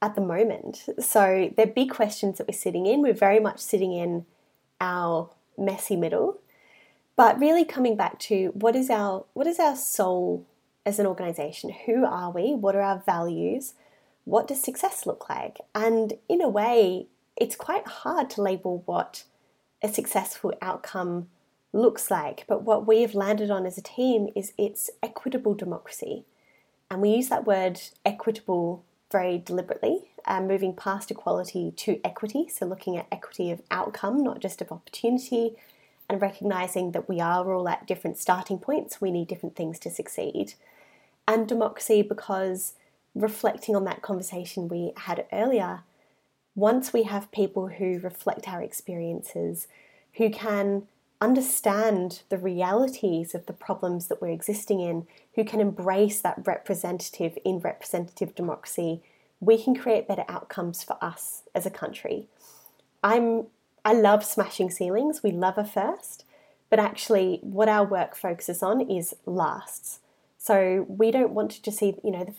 at 0.00 0.14
the 0.14 0.20
moment. 0.20 0.84
So 1.00 1.50
they're 1.56 1.66
big 1.66 1.90
questions 1.90 2.38
that 2.38 2.46
we're 2.46 2.56
sitting 2.56 2.86
in. 2.86 3.02
We're 3.02 3.14
very 3.14 3.40
much 3.40 3.58
sitting 3.58 3.92
in 3.92 4.26
our 4.80 5.30
messy 5.56 5.96
middle. 5.96 6.40
But 7.16 7.38
really 7.38 7.64
coming 7.64 7.96
back 7.96 8.18
to 8.20 8.50
what 8.54 8.74
is 8.74 8.90
our 8.90 9.24
what 9.34 9.46
is 9.46 9.58
our 9.58 9.76
soul 9.76 10.46
as 10.84 10.98
an 10.98 11.06
organization? 11.06 11.70
Who 11.86 12.04
are 12.04 12.30
we? 12.30 12.54
What 12.54 12.74
are 12.74 12.82
our 12.82 13.02
values? 13.04 13.74
What 14.24 14.48
does 14.48 14.62
success 14.62 15.06
look 15.06 15.28
like? 15.28 15.58
And 15.74 16.14
in 16.28 16.40
a 16.40 16.48
way, 16.48 17.06
it's 17.36 17.56
quite 17.56 17.86
hard 17.86 18.30
to 18.30 18.42
label 18.42 18.82
what 18.86 19.24
a 19.82 19.88
successful 19.88 20.52
outcome 20.62 21.28
looks 21.72 22.10
like. 22.10 22.44
But 22.46 22.62
what 22.62 22.86
we 22.86 23.02
have 23.02 23.14
landed 23.14 23.50
on 23.50 23.66
as 23.66 23.76
a 23.76 23.82
team 23.82 24.28
is 24.34 24.52
it's 24.56 24.90
equitable 25.02 25.54
democracy. 25.54 26.24
And 26.90 27.02
we 27.02 27.10
use 27.10 27.28
that 27.28 27.46
word 27.46 27.80
equitable 28.04 28.84
very 29.10 29.38
deliberately, 29.38 30.10
uh, 30.26 30.40
moving 30.40 30.74
past 30.74 31.10
equality 31.10 31.72
to 31.76 32.00
equity. 32.04 32.48
So, 32.48 32.66
looking 32.66 32.96
at 32.96 33.06
equity 33.12 33.50
of 33.50 33.62
outcome, 33.70 34.22
not 34.22 34.40
just 34.40 34.60
of 34.60 34.72
opportunity, 34.72 35.56
and 36.08 36.20
recognizing 36.20 36.92
that 36.92 37.08
we 37.08 37.20
are 37.20 37.52
all 37.52 37.68
at 37.68 37.86
different 37.86 38.18
starting 38.18 38.58
points, 38.58 39.00
we 39.00 39.10
need 39.10 39.28
different 39.28 39.56
things 39.56 39.78
to 39.80 39.90
succeed. 39.90 40.54
And 41.26 41.48
democracy, 41.48 42.02
because 42.02 42.74
reflecting 43.14 43.74
on 43.74 43.84
that 43.84 44.02
conversation 44.02 44.68
we 44.68 44.92
had 44.96 45.26
earlier, 45.32 45.82
once 46.54 46.92
we 46.92 47.04
have 47.04 47.32
people 47.32 47.68
who 47.68 47.98
reflect 47.98 48.48
our 48.48 48.62
experiences, 48.62 49.66
who 50.14 50.30
can 50.30 50.86
understand 51.20 52.22
the 52.28 52.38
realities 52.38 53.34
of 53.34 53.46
the 53.46 53.52
problems 53.52 54.08
that 54.08 54.20
we're 54.20 54.28
existing 54.28 54.80
in, 54.80 55.06
who 55.34 55.44
can 55.44 55.60
embrace 55.60 56.20
that 56.20 56.46
representative 56.46 57.38
in 57.44 57.58
representative 57.60 58.34
democracy, 58.34 59.02
we 59.40 59.62
can 59.62 59.74
create 59.74 60.08
better 60.08 60.24
outcomes 60.28 60.82
for 60.82 60.96
us 61.02 61.42
as 61.54 61.66
a 61.66 61.70
country. 61.70 62.28
I'm 63.02 63.46
I 63.84 63.92
love 63.92 64.24
smashing 64.24 64.70
ceilings. 64.70 65.22
We 65.22 65.30
love 65.30 65.58
a 65.58 65.64
first, 65.64 66.24
but 66.70 66.78
actually 66.78 67.40
what 67.42 67.68
our 67.68 67.84
work 67.84 68.16
focuses 68.16 68.62
on 68.62 68.80
is 68.90 69.14
lasts. 69.26 70.00
So 70.38 70.86
we 70.88 71.10
don't 71.10 71.32
want 71.32 71.50
to 71.52 71.62
just 71.62 71.78
see, 71.78 71.96
you 72.02 72.10
know, 72.10 72.24
the 72.24 72.34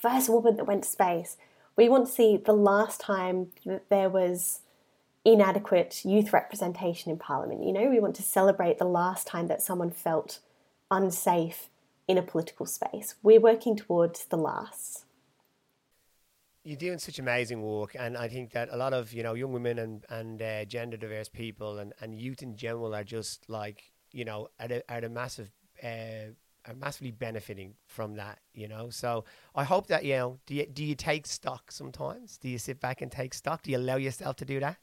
first 0.00 0.28
woman 0.28 0.56
that 0.56 0.66
went 0.66 0.82
to 0.82 0.88
space. 0.88 1.36
We 1.76 1.88
want 1.88 2.06
to 2.06 2.12
see 2.12 2.36
the 2.36 2.52
last 2.52 3.00
time 3.00 3.48
that 3.64 3.88
there 3.88 4.10
was 4.10 4.60
inadequate 5.24 6.04
youth 6.04 6.32
representation 6.32 7.12
in 7.12 7.18
Parliament. 7.18 7.64
You 7.64 7.72
know, 7.72 7.88
we 7.88 8.00
want 8.00 8.16
to 8.16 8.22
celebrate 8.22 8.78
the 8.78 8.84
last 8.84 9.26
time 9.26 9.46
that 9.46 9.62
someone 9.62 9.90
felt 9.90 10.40
unsafe 10.90 11.68
in 12.08 12.18
a 12.18 12.22
political 12.22 12.66
space. 12.66 13.14
We're 13.22 13.40
working 13.40 13.76
towards 13.76 14.24
the 14.26 14.36
last. 14.36 15.04
You're 16.64 16.76
doing 16.76 16.98
such 16.98 17.18
amazing 17.18 17.60
work, 17.62 17.96
and 17.98 18.16
I 18.16 18.28
think 18.28 18.52
that 18.52 18.68
a 18.70 18.76
lot 18.76 18.92
of 18.92 19.12
you 19.12 19.22
know 19.22 19.34
young 19.34 19.52
women 19.52 19.78
and 19.78 20.04
and 20.08 20.40
uh, 20.40 20.64
gender 20.64 20.96
diverse 20.96 21.28
people 21.28 21.78
and, 21.78 21.92
and 22.00 22.14
youth 22.14 22.42
in 22.42 22.56
general 22.56 22.94
are 22.94 23.04
just 23.04 23.48
like 23.48 23.92
you 24.12 24.24
know 24.24 24.48
are 24.60 24.68
a, 24.70 24.82
are 24.88 25.04
a 25.04 25.08
massive 25.08 25.50
uh, 25.82 26.30
are 26.66 26.74
massively 26.74 27.10
benefiting 27.10 27.74
from 27.86 28.14
that, 28.14 28.38
you 28.54 28.68
know. 28.68 28.90
So 28.90 29.24
I 29.56 29.64
hope 29.64 29.88
that 29.88 30.04
you 30.04 30.16
know. 30.16 30.38
Do 30.46 30.54
you 30.54 30.66
do 30.66 30.84
you 30.84 30.94
take 30.94 31.26
stock 31.26 31.72
sometimes? 31.72 32.38
Do 32.38 32.48
you 32.48 32.58
sit 32.58 32.80
back 32.80 33.02
and 33.02 33.10
take 33.10 33.34
stock? 33.34 33.62
Do 33.62 33.72
you 33.72 33.78
allow 33.78 33.96
yourself 33.96 34.36
to 34.36 34.44
do 34.44 34.60
that? 34.60 34.76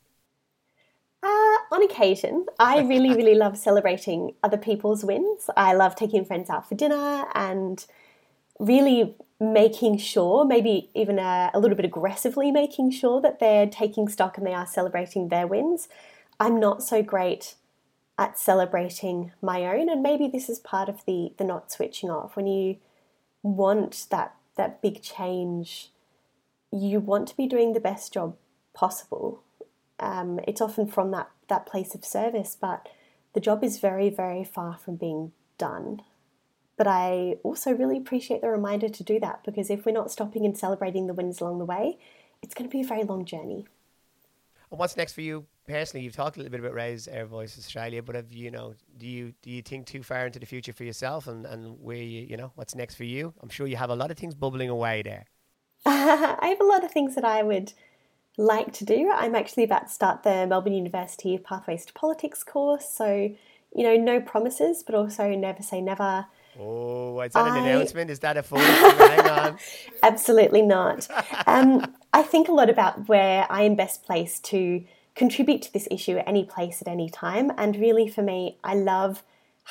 on 1.71 1.83
occasion, 1.83 2.45
I 2.59 2.79
really, 2.81 3.15
really 3.15 3.35
love 3.45 3.57
celebrating 3.57 4.33
other 4.43 4.57
people's 4.57 5.03
wins. 5.03 5.49
I 5.55 5.73
love 5.73 5.95
taking 5.95 6.25
friends 6.25 6.49
out 6.49 6.67
for 6.67 6.75
dinner 6.75 7.25
and 7.35 7.85
really 8.59 9.15
making 9.39 9.97
sure, 9.97 10.43
maybe 10.45 10.89
even 10.93 11.17
a, 11.17 11.49
a, 11.53 11.59
little 11.59 11.77
bit 11.77 11.85
aggressively 11.85 12.51
making 12.51 12.91
sure 12.91 13.21
that 13.21 13.39
they're 13.39 13.67
taking 13.67 14.09
stock 14.09 14.37
and 14.37 14.45
they 14.45 14.53
are 14.53 14.67
celebrating 14.67 15.29
their 15.29 15.47
wins. 15.47 15.87
I'm 16.39 16.59
not 16.59 16.83
so 16.83 17.01
great 17.01 17.55
at 18.17 18.37
celebrating 18.37 19.31
my 19.41 19.65
own, 19.65 19.87
and 19.89 20.03
maybe 20.03 20.27
this 20.27 20.49
is 20.49 20.59
part 20.59 20.89
of 20.89 21.05
the 21.05 21.31
the 21.37 21.45
not 21.45 21.71
switching 21.71 22.09
off. 22.09 22.35
When 22.35 22.47
you 22.47 22.77
want 23.41 24.07
that 24.11 24.35
that 24.57 24.81
big 24.81 25.01
change, 25.01 25.91
you 26.71 26.99
want 26.99 27.29
to 27.29 27.37
be 27.37 27.47
doing 27.47 27.73
the 27.73 27.79
best 27.79 28.13
job 28.13 28.35
possible. 28.73 29.41
Um, 29.99 30.39
it's 30.45 30.61
often 30.61 30.85
from 30.87 31.11
that 31.11 31.29
that 31.47 31.65
place 31.65 31.95
of 31.95 32.03
service, 32.03 32.57
but 32.59 32.89
the 33.33 33.39
job 33.39 33.63
is 33.63 33.79
very, 33.79 34.09
very 34.09 34.43
far 34.43 34.77
from 34.77 34.95
being 34.95 35.31
done. 35.57 36.01
But 36.79 36.87
I 36.87 37.35
also 37.43 37.73
really 37.73 37.97
appreciate 37.97 38.39
the 38.39 38.47
reminder 38.47 38.87
to 38.87 39.03
do 39.03 39.19
that 39.19 39.43
because 39.43 39.69
if 39.69 39.85
we're 39.85 39.91
not 39.91 40.11
stopping 40.11 40.45
and 40.45 40.57
celebrating 40.57 41.07
the 41.07 41.13
wins 41.13 41.41
along 41.41 41.59
the 41.59 41.65
way, 41.65 41.97
it's 42.41 42.53
going 42.53 42.69
to 42.69 42.71
be 42.71 42.79
a 42.79 42.85
very 42.85 43.03
long 43.03 43.25
journey. 43.25 43.65
And 44.71 44.79
what's 44.79 44.95
next 44.95 45.11
for 45.11 45.19
you 45.19 45.45
personally? 45.67 46.05
You've 46.05 46.15
talked 46.15 46.37
a 46.37 46.39
little 46.39 46.51
bit 46.51 46.61
about 46.61 46.73
Raise 46.73 47.09
Our 47.09 47.25
Voice 47.25 47.57
Australia, 47.57 48.01
but 48.01 48.15
have 48.15 48.31
you 48.31 48.49
know, 48.49 48.75
do 48.97 49.05
you 49.05 49.33
do 49.41 49.51
you 49.51 49.61
think 49.61 49.87
too 49.87 50.03
far 50.03 50.25
into 50.25 50.39
the 50.39 50.45
future 50.45 50.71
for 50.71 50.85
yourself 50.85 51.27
and, 51.27 51.45
and 51.45 51.81
where 51.81 51.97
you 51.97 52.21
you 52.21 52.37
know 52.37 52.53
what's 52.55 52.75
next 52.75 52.95
for 52.95 53.03
you? 53.03 53.33
I'm 53.43 53.49
sure 53.49 53.67
you 53.67 53.75
have 53.75 53.89
a 53.89 53.95
lot 53.95 54.09
of 54.09 54.17
things 54.17 54.33
bubbling 54.33 54.69
away 54.69 55.01
there. 55.01 55.25
I 55.85 56.47
have 56.47 56.61
a 56.61 56.63
lot 56.63 56.85
of 56.85 56.93
things 56.93 57.13
that 57.15 57.25
I 57.25 57.43
would 57.43 57.73
like 58.37 58.71
to 58.75 58.85
do. 58.85 59.11
I'm 59.13 59.35
actually 59.35 59.65
about 59.65 59.87
to 59.87 59.93
start 59.93 60.23
the 60.23 60.47
Melbourne 60.47 60.71
University 60.71 61.37
Pathways 61.39 61.85
to 61.87 61.91
Politics 61.91 62.41
course. 62.41 62.87
So, 62.87 63.35
you 63.75 63.83
know, 63.83 63.97
no 63.97 64.21
promises, 64.21 64.81
but 64.81 64.95
also 64.95 65.35
never 65.35 65.61
say 65.61 65.81
never. 65.81 66.27
Oh, 66.59 67.21
is 67.21 67.33
that 67.33 67.45
I... 67.45 67.57
an 67.57 67.65
announcement? 67.65 68.11
Is 68.11 68.19
that 68.19 68.37
a 68.37 68.43
full? 68.43 68.59
Hang 68.59 69.27
on. 69.27 69.57
Absolutely 70.03 70.61
not. 70.61 71.07
Um, 71.47 71.93
I 72.13 72.21
think 72.21 72.47
a 72.47 72.51
lot 72.51 72.69
about 72.69 73.07
where 73.07 73.47
I 73.49 73.63
am 73.63 73.75
best 73.75 74.03
placed 74.03 74.43
to 74.45 74.83
contribute 75.15 75.61
to 75.63 75.73
this 75.73 75.87
issue 75.89 76.17
at 76.17 76.27
any 76.27 76.43
place 76.43 76.81
at 76.81 76.87
any 76.87 77.09
time. 77.09 77.51
And 77.57 77.75
really, 77.77 78.07
for 78.07 78.21
me, 78.21 78.57
I 78.63 78.75
love 78.75 79.23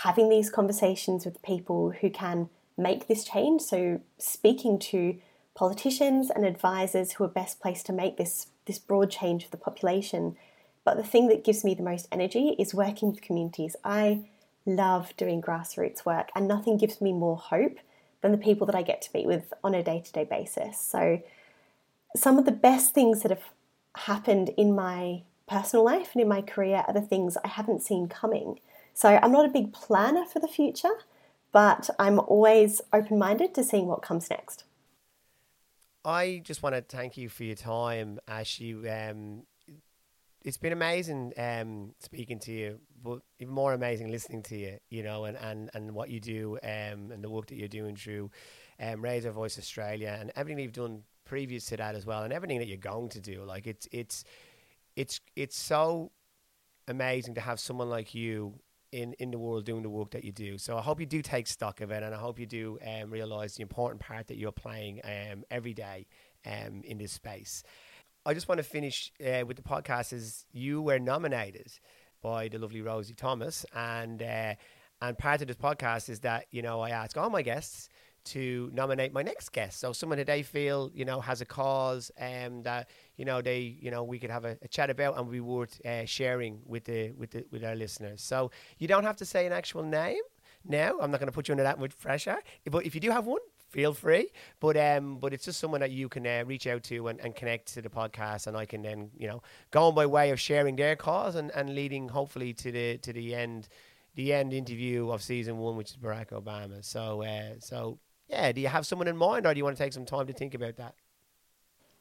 having 0.05 0.29
these 0.29 0.51
conversations 0.51 1.25
with 1.25 1.43
people 1.43 1.91
who 2.01 2.11
can 2.11 2.49
make 2.77 3.07
this 3.07 3.25
change. 3.25 3.63
So, 3.63 4.01
speaking 4.19 4.79
to 4.79 5.19
politicians 5.55 6.31
and 6.31 6.45
advisors 6.45 7.13
who 7.13 7.25
are 7.25 7.29
best 7.29 7.61
placed 7.61 7.87
to 7.87 7.93
make 7.93 8.17
this, 8.17 8.47
this 8.67 8.79
broad 8.79 9.11
change 9.11 9.45
for 9.45 9.51
the 9.51 9.57
population. 9.57 10.37
But 10.85 10.97
the 10.97 11.03
thing 11.03 11.27
that 11.29 11.45
gives 11.45 11.65
me 11.65 11.75
the 11.75 11.83
most 11.83 12.09
energy 12.13 12.55
is 12.59 12.73
working 12.73 13.11
with 13.11 13.21
communities. 13.21 13.75
I 13.85 14.29
love 14.69 15.17
doing 15.17 15.43
grassroots 15.43 16.05
work, 16.05 16.31
and 16.35 16.47
nothing 16.47 16.77
gives 16.77 17.01
me 17.01 17.13
more 17.13 17.37
hope 17.37 17.79
than 18.21 18.33
the 18.33 18.39
people 18.39 18.67
that 18.67 18.75
I 18.75 18.83
get 18.83 19.03
to 19.03 19.11
meet 19.15 19.27
with 19.27 19.53
on 19.63 19.75
a 19.75 19.83
day 19.83 20.01
to 20.01 20.13
day 20.13 20.25
basis. 20.25 20.81
So, 20.81 21.23
some 22.17 22.39
of 22.39 22.45
the 22.45 22.53
best 22.53 22.95
things 22.95 23.23
that 23.23 23.31
have 23.31 23.51
happened 23.95 24.51
in 24.57 24.75
my 24.75 25.23
personal 25.47 25.85
life 25.85 26.11
and 26.13 26.23
in 26.23 26.29
my 26.29 26.43
career 26.43 26.85
are 26.87 26.95
the 26.95 27.01
things 27.01 27.37
I 27.45 27.49
haven't 27.49 27.83
seen 27.83 28.09
coming. 28.09 28.61
So, 28.95 29.19
I'm 29.23 29.33
not 29.33 29.45
a 29.45 29.49
big 29.49 29.73
planner 29.73 30.25
for 30.25 30.41
the 30.41 30.49
future, 30.49 30.95
but 31.53 31.91
I'm 31.99 32.19
always 32.19 32.81
open 32.93 33.19
minded 33.19 33.55
to 33.55 33.65
seeing 33.65 33.87
what 33.87 34.03
comes 34.03 34.31
next. 34.31 34.65
I 36.05 36.41
just 36.45 36.63
want 36.63 36.75
to 36.75 36.83
thank 36.83 37.17
you 37.17 37.29
for 37.29 37.45
your 37.45 37.57
time, 37.57 38.19
Ashleigh. 38.29 39.11
Um, 39.11 39.43
it's 40.43 40.57
been 40.57 40.73
amazing 40.73 41.33
um, 41.37 41.95
speaking 41.99 42.39
to 42.41 42.53
you, 42.53 42.81
but 43.03 43.21
even 43.41 43.55
more 43.55 43.73
amazing 43.73 44.11
listening 44.11 44.43
to 44.45 44.57
you, 44.57 44.79
you 44.89 45.03
know, 45.03 45.25
and, 45.25 45.37
and, 45.37 45.71
and 45.75 45.93
what 45.93 46.11
you 46.11 46.21
do 46.21 46.59
um, 46.63 47.11
and 47.11 47.23
the 47.23 47.31
work 47.31 47.47
that 47.47 47.57
you're 47.57 47.69
doing 47.69 47.97
through 47.97 48.31
um, 48.81 49.03
Raise 49.03 49.25
Voice 49.27 49.59
Australia 49.59 50.17
and 50.21 50.31
everything 50.37 50.63
you've 50.63 50.73
done 50.73 51.03
previous 51.25 51.67
to 51.67 51.77
that 51.77 51.95
as 51.95 52.07
well 52.07 52.23
and 52.23 52.33
everything 52.33 52.59
that 52.59 52.69
you're 52.69 52.77
going 52.77 53.09
to 53.11 53.21
do. 53.21 53.43
Like 53.45 53.67
it's 53.67 53.89
it's 53.93 54.25
it's 54.97 55.21
it's 55.37 55.57
so 55.57 56.13
amazing 56.87 57.35
to 57.35 57.41
have 57.41 57.61
someone 57.61 57.91
like 57.91 58.15
you 58.15 58.55
in, 58.93 59.13
in 59.15 59.31
the 59.31 59.39
world 59.39 59.65
doing 59.65 59.83
the 59.83 59.91
work 59.91 60.11
that 60.13 60.25
you 60.25 60.33
do. 60.33 60.59
So 60.59 60.77
I 60.77 60.81
hope 60.81 61.01
you 61.01 61.07
do 61.07 61.23
take 61.23 61.47
stock 61.47 61.81
of 61.81 61.91
it, 61.91 62.03
and 62.03 62.15
I 62.15 62.19
hope 62.19 62.39
you 62.39 62.47
do 62.47 62.79
um, 62.87 63.11
realize 63.11 63.55
the 63.55 63.63
important 63.63 64.01
part 64.01 64.29
that 64.29 64.37
you're 64.37 64.53
playing 64.53 65.01
um, 65.05 65.45
every 65.51 65.75
day 65.75 66.07
um, 66.47 66.83
in 66.85 66.99
this 66.99 67.13
space. 67.13 67.63
I 68.27 68.35
just 68.35 68.49
want 68.49 68.59
to 68.59 68.65
finish 68.65 69.13
uh, 69.21 69.45
with 69.47 69.57
the 69.57 69.63
podcast. 69.63 70.13
Is 70.13 70.45
you 70.53 70.83
were 70.83 70.99
nominated 70.99 71.73
by 72.23 72.49
the 72.49 72.59
lovely 72.59 72.83
Rosie 72.83 73.15
Thomas, 73.15 73.65
and 73.75 74.23
uh, 74.23 74.55
and 75.01 75.19
part 75.19 75.41
of 75.41 75.49
this 75.49 75.57
podcast 75.57 76.09
is 76.09 76.21
that 76.21 76.47
you 76.51 76.63
know 76.63 76.81
I 76.81 76.91
ask 76.91 77.17
all 77.17 77.31
my 77.31 77.43
guests 77.43 77.89
to 78.25 78.71
nominate 78.75 79.13
my 79.13 79.23
next 79.23 79.51
guest. 79.53 79.81
So 79.81 79.93
someone 79.93 80.19
that 80.19 80.27
they 80.27 80.43
feel, 80.43 80.91
you 80.95 81.05
know, 81.05 81.21
has 81.21 81.41
a 81.41 81.47
cause 81.47 82.11
um, 82.21 82.63
that, 82.63 82.91
you 83.17 83.25
know, 83.25 83.41
they, 83.41 83.61
you 83.81 83.91
know, 83.91 84.05
we 84.05 84.19
could 84.19 84.31
have 84.31 84.45
a, 84.45 84.59
a 84.61 84.69
chat 84.69 84.91
about 84.91 85.19
and 85.19 85.31
be 85.31 85.41
worth 85.41 85.85
uh, 85.87 86.05
sharing 86.05 86.61
with 86.67 86.85
the, 86.85 87.13
with 87.13 87.31
the, 87.31 87.45
with 87.51 87.65
our 87.65 87.75
listeners. 87.75 88.21
So 88.23 88.51
you 88.79 88.87
don't 88.87 89.05
have 89.05 89.17
to 89.17 89.25
say 89.25 89.47
an 89.47 89.53
actual 89.53 89.83
name 89.83 90.21
now. 90.65 90.99
I'm 91.01 91.11
not 91.11 91.21
going 91.21 91.29
to 91.29 91.33
put 91.33 91.49
you 91.49 91.53
under 91.53 91.65
that 91.65 91.81
much 91.81 91.99
pressure, 91.99 92.39
but 92.71 92.85
if 92.85 92.95
you 92.95 93.01
do 93.01 93.11
have 93.11 93.27
one, 93.27 93.41
feel 93.69 93.95
free. 93.95 94.31
But 94.61 94.77
um, 94.77 95.19
but 95.19 95.33
it's 95.33 95.45
just 95.45 95.61
someone 95.61 95.81
that 95.81 95.91
you 95.91 96.09
can 96.09 96.27
uh, 96.27 96.45
reach 96.47 96.67
out 96.67 96.83
to 96.85 97.09
and, 97.09 97.21
and 97.21 97.35
connect 97.35 97.75
to 97.75 97.83
the 97.83 97.89
podcast, 97.89 98.47
and 98.47 98.57
I 98.57 98.67
can 98.67 98.83
then 98.83 99.11
you 99.17 99.29
know 99.29 99.43
go 99.71 99.85
on 99.85 99.95
by 99.95 100.07
way 100.07 100.31
of 100.31 100.41
sharing 100.41 100.77
their 100.77 100.97
cause 100.97 101.35
and, 101.35 101.51
and 101.55 101.75
leading 101.75 102.09
hopefully 102.09 102.53
to 102.55 102.73
the 102.73 102.99
to 102.99 103.13
the 103.13 103.35
end 103.35 103.69
the 104.15 104.33
end 104.33 104.53
interview 104.53 105.11
of 105.11 105.23
season 105.23 105.59
one, 105.59 105.77
which 105.77 105.91
is 105.91 105.97
Barack 105.97 106.31
Obama. 106.31 106.85
So 106.85 107.23
uh, 107.23 107.55
so 107.61 107.99
yeah, 108.29 108.53
do 108.53 108.61
you 108.61 108.69
have 108.69 108.87
someone 108.87 109.09
in 109.09 109.17
mind 109.17 109.47
or 109.47 109.55
do 109.55 109.59
you 109.59 109.65
want 109.65 109.77
to 109.77 109.83
take 109.83 109.93
some 109.93 110.05
time 110.05 110.27
to 110.27 110.33
think 110.33 110.55
about 110.55 110.77
that? 110.77 110.95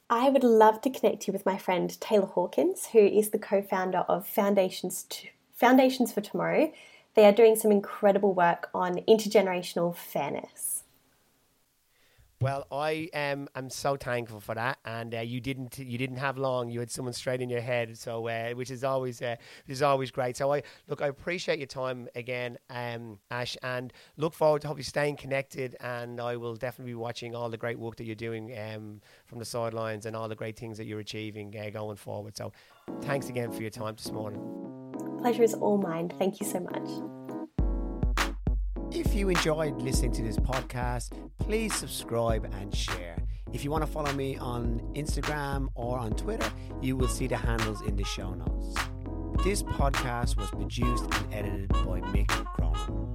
I 0.09 0.29
would 0.29 0.43
love 0.43 0.81
to 0.81 0.89
connect 0.89 1.27
you 1.27 1.33
with 1.33 1.45
my 1.45 1.57
friend 1.57 1.99
Taylor 1.99 2.27
Hawkins, 2.27 2.87
who 2.87 2.99
is 2.99 3.29
the 3.29 3.39
co 3.39 3.61
founder 3.61 3.99
of 4.07 4.25
Foundations, 4.25 5.03
to, 5.09 5.27
Foundations 5.53 6.13
for 6.13 6.21
Tomorrow. 6.21 6.71
They 7.15 7.25
are 7.25 7.33
doing 7.33 7.55
some 7.55 7.71
incredible 7.71 8.33
work 8.33 8.69
on 8.73 9.01
intergenerational 9.07 9.95
fairness. 9.95 10.76
Well, 12.39 12.67
I 12.71 13.09
am 13.13 13.47
I'm 13.55 13.71
so 13.71 13.95
thankful 13.95 14.39
for 14.39 14.53
that, 14.53 14.77
and 14.85 15.15
uh, 15.15 15.21
you 15.21 15.41
didn't 15.41 15.79
you 15.79 15.97
didn't 15.97 16.17
have 16.17 16.37
long. 16.37 16.69
You 16.69 16.79
had 16.79 16.91
someone 16.91 17.13
straight 17.13 17.41
in 17.41 17.49
your 17.49 17.61
head, 17.61 17.97
so 17.97 18.27
uh, 18.27 18.51
which 18.51 18.69
is 18.69 18.83
always 18.83 19.23
uh, 19.23 19.37
which 19.65 19.73
is 19.73 19.81
always 19.81 20.11
great. 20.11 20.37
So 20.37 20.53
I 20.53 20.61
look, 20.87 21.01
I 21.01 21.07
appreciate 21.07 21.57
your 21.57 21.67
time 21.67 22.07
again, 22.13 22.59
um, 22.69 23.17
Ash, 23.31 23.57
and 23.63 23.91
look 24.17 24.35
forward 24.35 24.61
to 24.61 24.67
hopefully 24.67 24.83
staying 24.83 25.15
connected. 25.15 25.77
And 25.79 26.21
I 26.21 26.35
will 26.35 26.55
definitely 26.55 26.91
be 26.91 26.95
watching 26.95 27.33
all 27.33 27.49
the 27.49 27.57
great 27.57 27.79
work 27.79 27.95
that 27.95 28.03
you're 28.03 28.15
doing 28.15 28.55
um, 28.55 29.01
from 29.25 29.39
the 29.39 29.45
sidelines 29.45 30.05
and 30.05 30.15
all 30.15 30.27
the 30.27 30.35
great 30.35 30.57
things 30.57 30.77
that 30.77 30.85
you're 30.85 30.99
achieving 30.99 31.57
uh, 31.57 31.71
going 31.71 31.97
forward. 31.97 32.37
So, 32.37 32.51
thanks 33.01 33.29
again 33.29 33.51
for 33.51 33.61
your 33.61 33.71
time 33.71 33.95
this 33.95 34.11
morning. 34.11 34.41
Pleasure 35.21 35.41
is 35.41 35.55
all 35.55 35.79
mine. 35.79 36.09
Thank 36.19 36.39
you 36.39 36.45
so 36.45 36.59
much. 36.59 37.16
If 38.99 39.13
you 39.13 39.29
enjoyed 39.29 39.79
listening 39.79 40.11
to 40.13 40.23
this 40.23 40.37
podcast, 40.37 41.11
please 41.37 41.75
subscribe 41.75 42.51
and 42.59 42.73
share. 42.75 43.21
If 43.53 43.63
you 43.63 43.69
want 43.69 43.85
to 43.85 43.91
follow 43.91 44.11
me 44.11 44.37
on 44.37 44.81
Instagram 44.95 45.67
or 45.75 45.99
on 45.99 46.15
Twitter, 46.15 46.51
you 46.81 46.97
will 46.97 47.07
see 47.07 47.27
the 47.27 47.37
handles 47.37 47.83
in 47.83 47.95
the 47.95 48.03
show 48.03 48.33
notes. 48.33 48.75
This 49.43 49.61
podcast 49.61 50.35
was 50.35 50.49
produced 50.49 51.03
and 51.13 51.31
edited 51.31 51.69
by 51.69 52.01
Mick 52.01 52.27
Cronin. 52.55 53.13